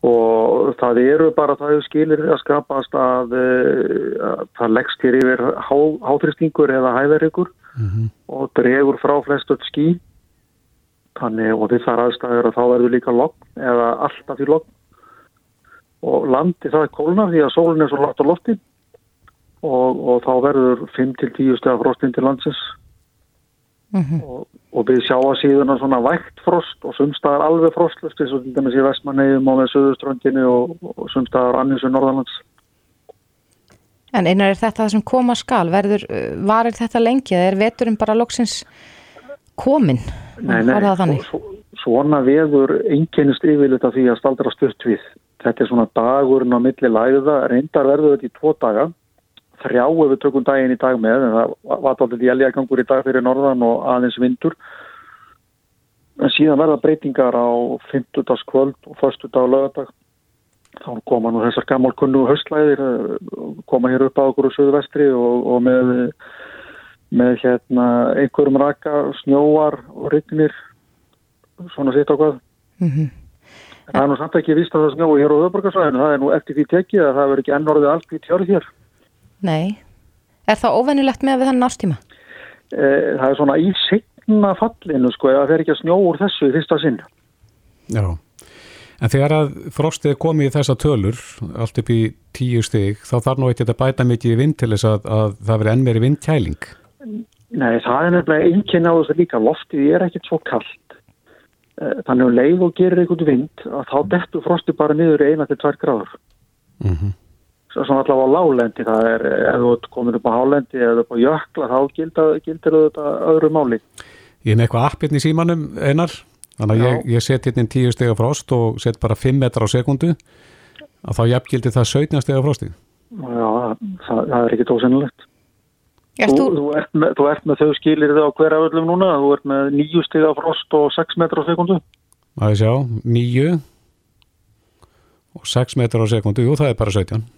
Og 0.00 0.74
það 0.80 0.98
eru 1.02 1.30
bara 1.36 1.56
það 1.58 1.72
eru 1.74 1.82
skilir 1.84 2.20
að 2.24 2.38
skapast 2.40 2.94
að, 2.96 3.34
eh, 3.36 4.16
að 4.24 4.46
það 4.56 4.74
leggst 4.76 5.02
hér 5.04 5.18
yfir 5.18 5.40
há, 5.60 5.78
háþristingur 6.08 6.72
eða 6.72 6.94
hæðarikur 6.96 7.50
og 8.28 8.50
dregur 8.54 8.98
frá 8.98 9.20
flest 9.26 9.50
öll 9.50 9.60
skí. 9.68 10.00
Þannig 11.20 11.52
og 11.52 11.70
við 11.70 11.84
þar 11.84 12.04
aðstæður 12.06 12.48
að 12.48 12.56
þá 12.56 12.64
verður 12.72 12.94
líka 12.94 13.12
logn 13.12 13.60
eða 13.60 13.88
alltaf 14.08 14.40
í 14.40 14.48
logn. 14.48 14.70
Og 16.02 16.28
landi 16.32 16.70
það 16.70 16.82
er 16.82 16.94
kólnar 16.96 17.30
því 17.30 17.44
að 17.44 17.54
sólinn 17.54 17.82
er 17.82 17.88
svo 17.92 18.00
látt 18.00 18.22
á 18.22 18.24
lofti 18.24 18.58
og, 19.62 20.00
og 20.00 20.22
þá 20.24 20.32
verður 20.48 20.86
5-10 20.96 21.58
stegar 21.60 21.82
frostinn 21.82 22.14
til 22.16 22.24
landsins 22.24 22.60
og, 24.22 24.46
og 24.72 24.86
við 24.86 25.00
sjá 25.06 25.16
að 25.18 25.38
síðan 25.40 25.72
svona 25.80 25.98
vægt 26.04 26.40
frost 26.44 26.84
og 26.86 26.94
sumstaðar 26.94 27.42
alveg 27.48 27.74
frostlust 27.74 28.20
eins 28.22 28.32
og 28.36 28.44
til 28.44 28.54
dæmis 28.54 28.76
í 28.78 28.84
Vestmannegjum 28.86 29.48
og 29.50 29.58
með 29.60 29.72
Suðuströndinu 29.74 30.46
og, 30.46 30.76
og 30.94 31.10
sumstaðar 31.10 31.60
annins 31.62 31.84
og 31.84 31.94
Norðalands. 31.96 32.36
En 34.12 34.26
einar 34.26 34.50
er 34.50 34.58
þetta 34.58 34.84
það 34.84 34.92
sem 34.94 35.02
koma 35.06 35.34
skal, 35.38 35.70
verður, 35.70 36.06
uh, 36.10 36.34
varir 36.46 36.74
þetta 36.74 37.02
lengi 37.02 37.34
eða 37.36 37.50
er 37.52 37.58
veturinn 37.60 37.98
bara 37.98 38.16
loksins 38.18 38.64
komin? 39.58 40.00
Nei, 40.40 40.62
nei, 40.64 41.20
svo- 41.28 41.42
svona 41.82 42.20
veður 42.26 42.80
einkennist 42.90 43.44
yfirleitt 43.44 43.84
af 43.84 43.94
því 43.94 44.08
að 44.10 44.18
staldra 44.18 44.52
stutt 44.54 44.86
við. 44.86 45.02
Þetta 45.40 45.64
er 45.64 45.68
svona 45.70 45.86
dagurinn 45.96 46.52
á 46.52 46.60
milli 46.60 46.90
læða, 46.90 47.36
reyndar 47.48 47.86
verður 47.88 48.16
þetta 48.16 48.28
í 48.28 48.34
tvo 48.36 48.52
daga, 48.60 48.88
þrjá 49.62 49.84
ef 49.86 50.10
við 50.12 50.20
tökum 50.24 50.44
daginn 50.46 50.74
í 50.74 50.78
dag 50.80 51.00
með, 51.00 51.24
en 51.26 51.34
það 51.36 51.54
var 51.70 51.94
alltaf 51.94 52.26
jæljagangur 52.26 52.82
í 52.82 52.86
dag 52.88 53.02
fyrir 53.06 53.24
norðan 53.24 53.64
og 53.66 53.86
aðeins 53.94 54.18
vindur. 54.20 54.56
En 56.20 56.32
síðan 56.34 56.60
verða 56.60 56.80
breytingar 56.82 57.36
á 57.36 57.48
50. 57.92 58.44
kvöld 58.50 58.76
og 58.86 59.04
1. 59.08 59.28
dag 59.32 59.48
lögadag. 59.48 59.92
Þá 60.80 60.90
koma 61.08 61.32
nú 61.32 61.40
þessar 61.42 61.66
gammal 61.66 61.92
kunnu 61.98 62.26
höstlæðir, 62.28 62.80
eh, 62.80 63.54
koma 63.66 63.90
hér 63.90 64.06
upp 64.06 64.18
á 64.20 64.28
okkur 64.30 64.48
á 64.48 64.54
söðu 64.54 64.76
vestri 64.76 65.08
og, 65.10 65.46
og 65.46 65.62
með 65.66 66.12
með 67.10 67.40
hérna 67.42 67.86
einhverjum 68.14 68.58
raka, 68.62 69.10
snjóar 69.24 69.80
og 69.90 70.12
rignir 70.12 70.54
svona 71.74 71.92
sitt 71.96 72.10
á 72.10 72.14
hvað. 72.14 72.38
Mm 72.78 73.10
Það 73.90 74.04
er 74.04 74.10
nú 74.10 74.16
samt 74.20 74.36
ekki 74.38 74.54
vist 74.54 74.74
að 74.74 74.84
það 74.84 74.92
snjói 74.94 75.18
hér 75.18 75.32
á 75.34 75.42
höfborgarsvæðinu, 75.42 75.98
það 75.98 76.12
er 76.14 76.20
nú 76.22 76.28
eftir 76.30 76.56
því 76.56 76.64
tekið 76.70 77.00
að 77.02 77.16
það 77.16 77.30
verður 77.30 77.40
ekki 77.42 77.54
enn 77.56 77.70
orðið 77.72 77.88
allt 77.90 78.12
hvít 78.12 78.28
hjárið 78.28 78.52
hér. 78.54 78.66
Nei. 79.46 79.78
Er 80.50 80.58
það 80.60 80.78
óvenjulegt 80.80 81.26
með 81.26 81.40
við 81.40 81.50
þennan 81.50 81.68
ástíma? 81.68 82.00
E, 82.70 82.88
það 83.18 83.28
er 83.28 83.38
svona 83.38 83.58
í 83.60 83.70
segna 83.86 84.50
fallinu 84.58 85.12
sko, 85.14 85.30
það 85.36 85.52
fer 85.52 85.64
ekki 85.64 85.74
að 85.74 85.80
snjó 85.82 85.96
úr 86.08 86.18
þessu 86.20 86.50
í 86.50 86.56
fyrsta 86.56 86.80
sinn. 86.82 87.00
já. 87.94 88.04
En 89.00 89.08
þegar 89.08 89.32
að 89.32 89.52
frostið 89.72 90.12
er 90.12 90.18
komið 90.20 90.50
í 90.50 90.52
þessa 90.58 90.74
tölur, 90.76 91.20
allt 91.56 91.78
upp 91.80 91.90
í 91.92 92.00
tíu 92.36 92.60
stig, 92.60 93.00
þá 93.00 93.14
þarf 93.24 93.40
nú 93.40 93.48
ekki 93.48 93.64
að 93.64 93.78
bæta 93.80 94.04
mikið 94.04 94.34
í 94.34 94.36
vind 94.36 94.58
til 94.60 94.68
þess 94.74 94.88
að, 94.90 95.06
að 95.08 95.38
það 95.48 95.62
veri 95.62 95.72
enn 95.72 95.84
meiri 95.86 96.02
vindkæling. 96.04 96.66
Nei, 97.50 97.80
það 97.80 98.04
er 98.04 98.12
nefnilega 98.14 98.50
einnkinn 98.50 98.90
á 98.90 98.92
þessu 98.92 99.16
líka, 99.16 99.40
loftið 99.40 99.94
er 99.96 100.04
ekkert 100.04 100.28
svo 100.28 100.38
kallt. 100.50 100.98
E, 101.80 101.94
þannig 102.10 102.26
að 102.26 102.36
leið 102.42 102.66
og 102.66 102.76
gerir 102.76 103.00
einhvern 103.00 103.30
vind 103.30 103.64
að 103.70 103.88
þá 103.88 103.96
dettur 104.12 104.44
frostið 104.44 104.78
bara 104.82 104.98
niður 104.98 105.24
í 105.24 105.32
eina 105.32 105.48
til 105.48 105.58
tvær 105.62 105.80
gráður. 105.80 106.14
Mm 106.84 107.16
Svo 107.70 107.84
svona 107.86 108.02
allavega 108.02 108.26
á 108.26 108.34
lálendi, 108.34 108.84
það 108.86 109.04
er, 109.06 109.24
ef 109.52 109.60
þú 109.62 109.72
ert 109.76 109.84
komin 109.94 110.16
upp 110.18 110.26
á 110.26 110.32
hálendi 110.34 110.80
eða 110.82 111.04
upp 111.04 111.12
á 111.14 111.16
jökla, 111.22 111.68
þá 111.70 111.78
gildir, 111.94 112.40
gildir 112.42 112.76
þetta 112.76 113.12
öðru 113.30 113.50
máli. 113.54 113.78
Ég 114.42 114.54
er 114.54 114.58
með 114.58 114.66
eitthvað 114.66 114.86
appirn 114.88 115.18
í 115.18 115.22
símanum 115.22 115.64
einar, 115.78 116.16
þannig 116.58 116.74
að 116.74 116.86
ég, 116.88 117.04
ég 117.14 117.24
set 117.24 117.46
hérna 117.46 117.70
tíu 117.70 117.94
stiga 117.94 118.16
frost 118.18 118.50
og 118.56 118.80
set 118.82 118.98
bara 119.02 119.14
5 119.14 119.38
metrar 119.38 119.70
á 119.70 119.74
sekundu, 119.74 120.16
að 121.06 121.20
þá 121.20 121.22
jafngildi 121.36 121.74
það 121.78 121.90
17 121.94 122.26
stiga 122.26 122.42
frosti. 122.42 122.72
Já, 123.20 123.48
það, 124.08 124.20
það 124.34 124.38
er 124.40 124.56
ekki 124.56 124.70
ósennilegt. 124.74 125.26
Þú, 126.20 126.34
þú, 126.34 126.44
þú, 126.58 126.68
ert 126.76 126.94
með, 126.98 127.12
þú 127.16 127.26
ert 127.30 127.46
með 127.48 127.60
þau 127.62 127.74
skilir 127.78 128.18
þau 128.18 128.26
á 128.26 128.36
hverja 128.36 128.64
öllum 128.66 128.90
núna, 128.90 129.14
þú 129.22 129.34
ert 129.36 129.46
með 129.48 129.74
nýju 129.78 130.02
stiga 130.08 130.34
frost 130.36 130.76
og 130.76 130.90
6 130.98 131.20
metrar 131.22 131.46
á 131.46 131.48
sekundu. 131.48 131.78
Það 132.34 132.50
er 132.50 132.58
sjá, 132.60 132.72
9 133.06 133.60
og 135.38 135.46
6 135.54 135.78
metrar 135.78 136.02
á 136.02 136.12
sekundu, 136.18 136.44
jú 136.44 136.58
það 136.58 136.74
er 136.74 136.80
bara 136.80 136.98
17. 136.98 137.30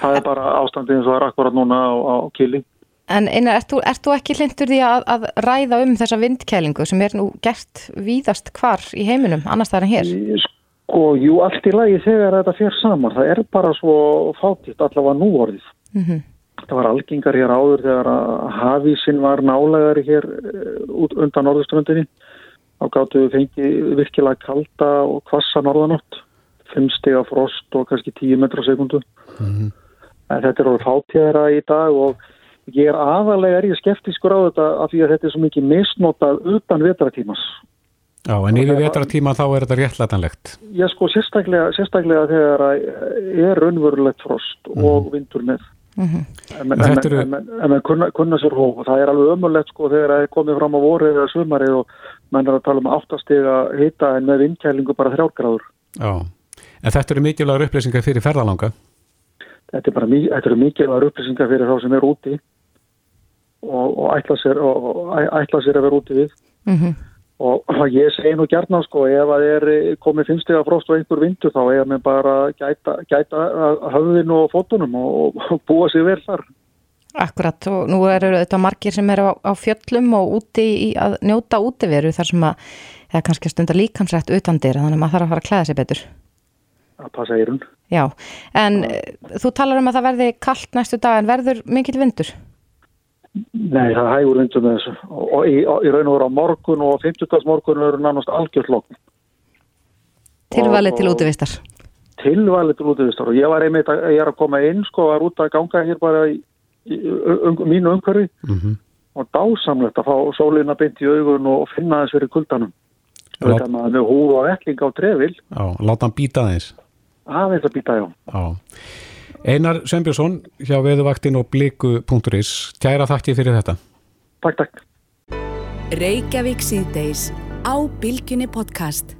Það 0.00 0.18
er 0.18 0.24
bara 0.26 0.54
ástandið 0.60 0.98
eins 0.98 1.06
og 1.06 1.12
það 1.12 1.20
er 1.20 1.26
akkurat 1.28 1.58
núna 1.58 1.80
á, 1.84 1.92
á 1.94 2.16
kili. 2.36 2.64
en 3.08 3.28
einar, 3.28 3.60
ert 3.60 3.70
þú, 3.70 3.80
ert 3.84 4.02
þú 4.04 4.16
ekki 4.16 4.36
hlindur 4.38 4.70
því 4.72 4.80
að, 4.88 5.06
að 5.14 5.24
ræða 5.44 5.80
um 5.84 5.96
þessa 6.00 6.20
vindkælingu 6.22 6.86
sem 6.88 7.02
er 7.04 7.16
nú 7.18 7.30
gert 7.44 7.86
víðast 7.96 8.52
hvar 8.56 8.84
í 8.96 9.06
heiminum, 9.08 9.44
annars 9.44 9.72
það 9.72 9.80
er 9.80 9.88
en 9.88 9.94
hér? 9.94 10.44
Sko, 10.44 11.02
jú, 11.20 11.40
allt 11.44 11.66
í 11.66 11.72
lagi 11.74 11.98
þegar 12.04 12.38
þetta 12.38 12.56
fer 12.60 12.78
saman. 12.80 13.14
Það 13.16 13.32
er 13.32 13.42
bara 13.52 13.72
svo 13.78 13.96
fátitt 14.40 14.80
allavega 14.80 15.18
nú 15.20 15.32
orðið. 15.46 15.66
Mm 15.96 16.22
Það 16.64 16.76
var 16.78 16.86
algengar 16.88 17.36
hér 17.36 17.52
áður 17.52 17.82
þegar 17.84 18.08
að 18.08 18.44
hafísin 18.56 19.18
var 19.20 19.42
nálegari 19.44 20.04
hér 20.06 20.24
eh, 20.24 20.84
út 20.88 21.12
undan 21.18 21.44
norðuströndinni. 21.48 22.04
Þá 22.78 22.86
gáttu 22.94 23.24
við 23.24 23.34
fengið 23.34 23.90
virkilega 23.98 24.40
kalda 24.46 24.90
og 25.02 25.20
kvassa 25.28 25.60
norðanótt. 25.64 26.20
5 26.74 26.90
stiga 26.98 27.24
frost 27.28 27.74
og 27.78 27.88
kannski 27.88 28.12
10 28.20 28.36
metra 28.42 28.62
sekundu. 28.66 29.00
En 29.40 30.40
þetta 30.42 30.62
er 30.64 30.70
orðið 30.70 30.86
fátíðara 30.86 31.44
í 31.52 31.60
dag 31.68 31.92
og 31.92 32.16
ég 32.72 32.88
er 32.88 32.96
aðalega 32.96 33.58
er 33.60 33.68
ég 33.72 33.78
skeptiskur 33.80 34.32
á 34.32 34.38
þetta 34.48 34.66
af 34.84 34.90
því 34.92 35.02
að 35.04 35.12
þetta 35.14 35.26
er 35.28 35.34
svo 35.34 35.42
mikið 35.44 35.68
misnotað 35.74 36.40
utan 36.56 36.82
vetratímas. 36.86 37.42
Já, 38.24 38.38
en 38.48 38.56
yfir 38.56 38.78
vetratíma 38.80 39.34
þá 39.36 39.44
er 39.52 39.64
þetta 39.66 39.76
réttlætanlegt. 39.82 40.54
Ég 40.72 40.88
sko 40.94 41.10
sérstaklega, 41.12 41.66
sérstaklega 41.76 42.24
þegar 42.30 42.62
að 42.70 42.84
er 43.50 43.60
raunverulegt 43.60 44.22
frost 44.24 44.70
og 44.72 45.10
vindur 45.12 45.44
með. 45.44 45.60
En 45.94 46.08
menn- 46.66 46.80
en 46.80 46.94
Þetta 46.96 47.06
eru- 47.06 47.18
menn- 47.20 47.24
en 47.24 47.30
menn- 47.30 47.62
en 47.64 47.70
menn 47.70 47.82
kunna, 47.82 48.10
kunna 48.10 48.38
sér 48.40 48.50
hóf 48.56 48.78
og 48.80 48.86
það 48.86 49.02
er 49.02 49.08
alveg 49.12 49.28
ömulegt 49.36 49.68
sko 49.68 49.88
þegar 49.92 50.08
það 50.10 50.22
er 50.24 50.32
komið 50.32 50.56
fram 50.58 50.74
á 50.74 50.80
voru 50.80 51.06
eða 51.12 51.28
sumarið 51.30 51.74
og 51.78 51.86
menn 52.32 52.48
er 52.48 52.54
að 52.54 52.64
tala 52.64 52.78
um 52.80 52.90
áttastega 52.96 53.78
hita 53.78 54.16
en 54.16 54.24
með 54.26 54.38
vindkælingu 54.42 54.96
bara 54.96 55.10
þrjárgráður. 55.14 55.60
Já, 56.00 56.12
en 56.84 56.94
þetta 56.94 57.14
eru 57.14 57.24
mikilvægur 57.24 57.66
upplýsingar 57.68 58.04
fyrir 58.04 58.24
ferðalanga. 58.24 58.70
Þetta, 59.72 59.88
er 59.90 59.96
bara, 59.96 60.06
mi- 60.10 60.28
þetta 60.28 60.50
eru 60.50 60.60
mikilvægur 60.60 61.08
upplýsingar 61.08 61.50
fyrir 61.50 61.70
þá 61.70 61.76
sem 61.82 61.96
er 61.96 62.06
úti 62.06 62.36
og, 63.64 63.98
og, 63.98 64.08
ætla 64.18 64.36
sér, 64.42 64.60
og, 64.60 64.88
og 64.92 65.14
ætla 65.40 65.62
sér 65.64 65.80
að 65.80 65.86
vera 65.88 66.00
úti 66.00 66.18
við. 66.20 66.34
-hmm. 66.68 66.94
Og 67.44 67.64
ég 68.00 68.12
segi 68.14 68.34
nú 68.38 68.46
gjarnan 68.46 68.84
sko, 68.86 69.06
ef 69.10 69.32
að 69.36 69.46
er 69.50 69.96
komið 69.98 70.26
finnstega 70.30 70.64
frost 70.64 70.90
og 70.90 70.98
einhver 70.98 71.20
vindur 71.20 71.50
þá 71.54 71.62
er 71.74 71.88
mér 71.88 72.02
bara 72.02 72.34
að 72.44 72.52
gæta, 72.60 72.98
gæta 73.10 73.48
höfðinu 73.94 74.44
og 74.44 74.52
fótunum 74.52 74.94
og, 74.94 75.40
og 75.50 75.60
búa 75.66 75.88
sig 75.90 76.04
vel 76.04 76.20
þar. 76.26 76.44
Akkurat 77.14 77.66
og 77.70 77.88
nú 77.88 78.00
eru 78.10 78.32
þetta 78.34 78.58
margir 78.58 78.92
sem 78.92 79.10
eru 79.10 79.30
á, 79.30 79.32
á 79.46 79.52
fjöllum 79.54 80.14
og 80.18 80.32
úti 80.40 80.66
í 80.88 80.88
að 80.98 81.14
njóta 81.22 81.60
útiveru 81.62 82.10
þar 82.10 82.26
sem 82.26 82.42
að 82.42 82.54
það 83.10 83.18
er 83.20 83.26
kannski 83.28 83.48
stundar 83.52 83.78
líkamsrætt 83.78 84.30
utandir 84.34 84.74
þannig 84.74 84.98
að 84.98 85.02
maður 85.02 85.12
þarf 85.14 85.26
að 85.26 85.28
fara 85.30 85.42
að 85.44 85.48
klæða 85.48 85.66
sig 85.68 85.76
betur. 85.78 86.00
Að 86.98 87.10
passa 87.12 87.34
eirun. 87.34 87.60
Já, 87.90 88.04
en 88.54 88.82
ja. 88.86 89.00
þú 89.42 89.50
talar 89.54 89.78
um 89.80 89.88
að 89.90 89.96
það 89.98 90.06
verði 90.08 90.28
kallt 90.40 90.74
næstu 90.78 90.98
dag 91.02 91.18
en 91.18 91.26
verður 91.26 91.62
mikill 91.66 91.98
vindur? 91.98 92.30
Nei, 93.52 93.90
það 93.94 94.10
hægur 94.14 94.38
vindur 94.38 94.62
með 94.62 94.76
þessu 94.78 94.92
og, 95.10 95.24
og 95.34 95.46
í, 95.50 95.56
og, 95.66 95.82
í 95.82 95.90
raun 95.90 96.06
og 96.06 96.14
veru 96.14 96.28
á 96.30 96.36
morgun 96.38 96.84
og 96.86 97.00
50. 97.02 97.40
morgun 97.46 97.82
eru 97.82 97.98
nánast 97.98 98.28
algjört 98.30 98.68
logn. 98.70 98.94
Tilvalið 100.54 100.92
Og- 100.92 100.98
til 101.00 101.08
útivistar. 101.10 101.50
Tilvalið 102.22 102.76
til 102.78 102.86
útvistar 102.92 103.28
og 103.28 103.34
ég 103.34 103.48
var 103.50 103.62
einmitt 103.66 103.88
að, 103.90 104.04
ég 104.14 104.20
er 104.22 104.30
að 104.30 104.36
koma 104.38 104.60
inn 104.62 104.84
sko, 104.86 105.08
var 105.10 105.20
út 105.26 105.40
að 105.42 105.50
ganga 105.56 105.82
hér 105.88 105.98
bara 105.98 106.28
í, 106.30 106.38
í 106.86 106.98
um, 107.10 107.56
mínu 107.66 107.90
umhverfi 107.96 108.28
Mm 108.46 108.58
-hmm. 108.60 108.76
og 109.16 109.26
dásamlegt 109.34 109.98
að 109.98 110.04
fá 110.06 110.14
sólina 110.38 110.74
beint 110.78 111.00
í 111.02 111.06
augun 111.10 111.46
og 111.46 111.68
finna 111.74 112.04
þess 112.04 112.12
fyrir 112.14 112.28
kuldanum. 112.28 112.72
Lát- 113.40 113.58
Þetta 113.58 113.68
maður 113.70 113.90
með 113.90 114.06
húð 114.08 114.30
og 114.38 114.44
velling 114.46 114.78
á 114.78 114.88
trefil, 114.94 115.34
Já, 115.50 115.64
láta 115.80 116.06
hann 116.06 116.14
býta 116.16 116.40
aðeins. 116.46 116.74
Aðeins 117.26 117.66
að 117.68 117.76
býta 117.78 117.98
já. 117.98 118.06
Já. 118.30 118.44
Einar 119.44 119.82
Sveinbjörnsson 119.84 120.38
hjá 120.64 120.78
veðuvaktin 120.84 121.36
og 121.36 121.50
bliku.is. 121.52 122.54
Kæra 122.80 123.08
þakki 123.08 123.36
fyrir 123.36 123.58
þetta. 123.58 123.76
Takk, 124.44 124.62
takk. 124.62 124.84
Reykjavík 126.00 126.64
síðdeis 126.64 127.28
á 127.68 127.76
Bilginni 128.00 128.48
podcast. 128.48 129.16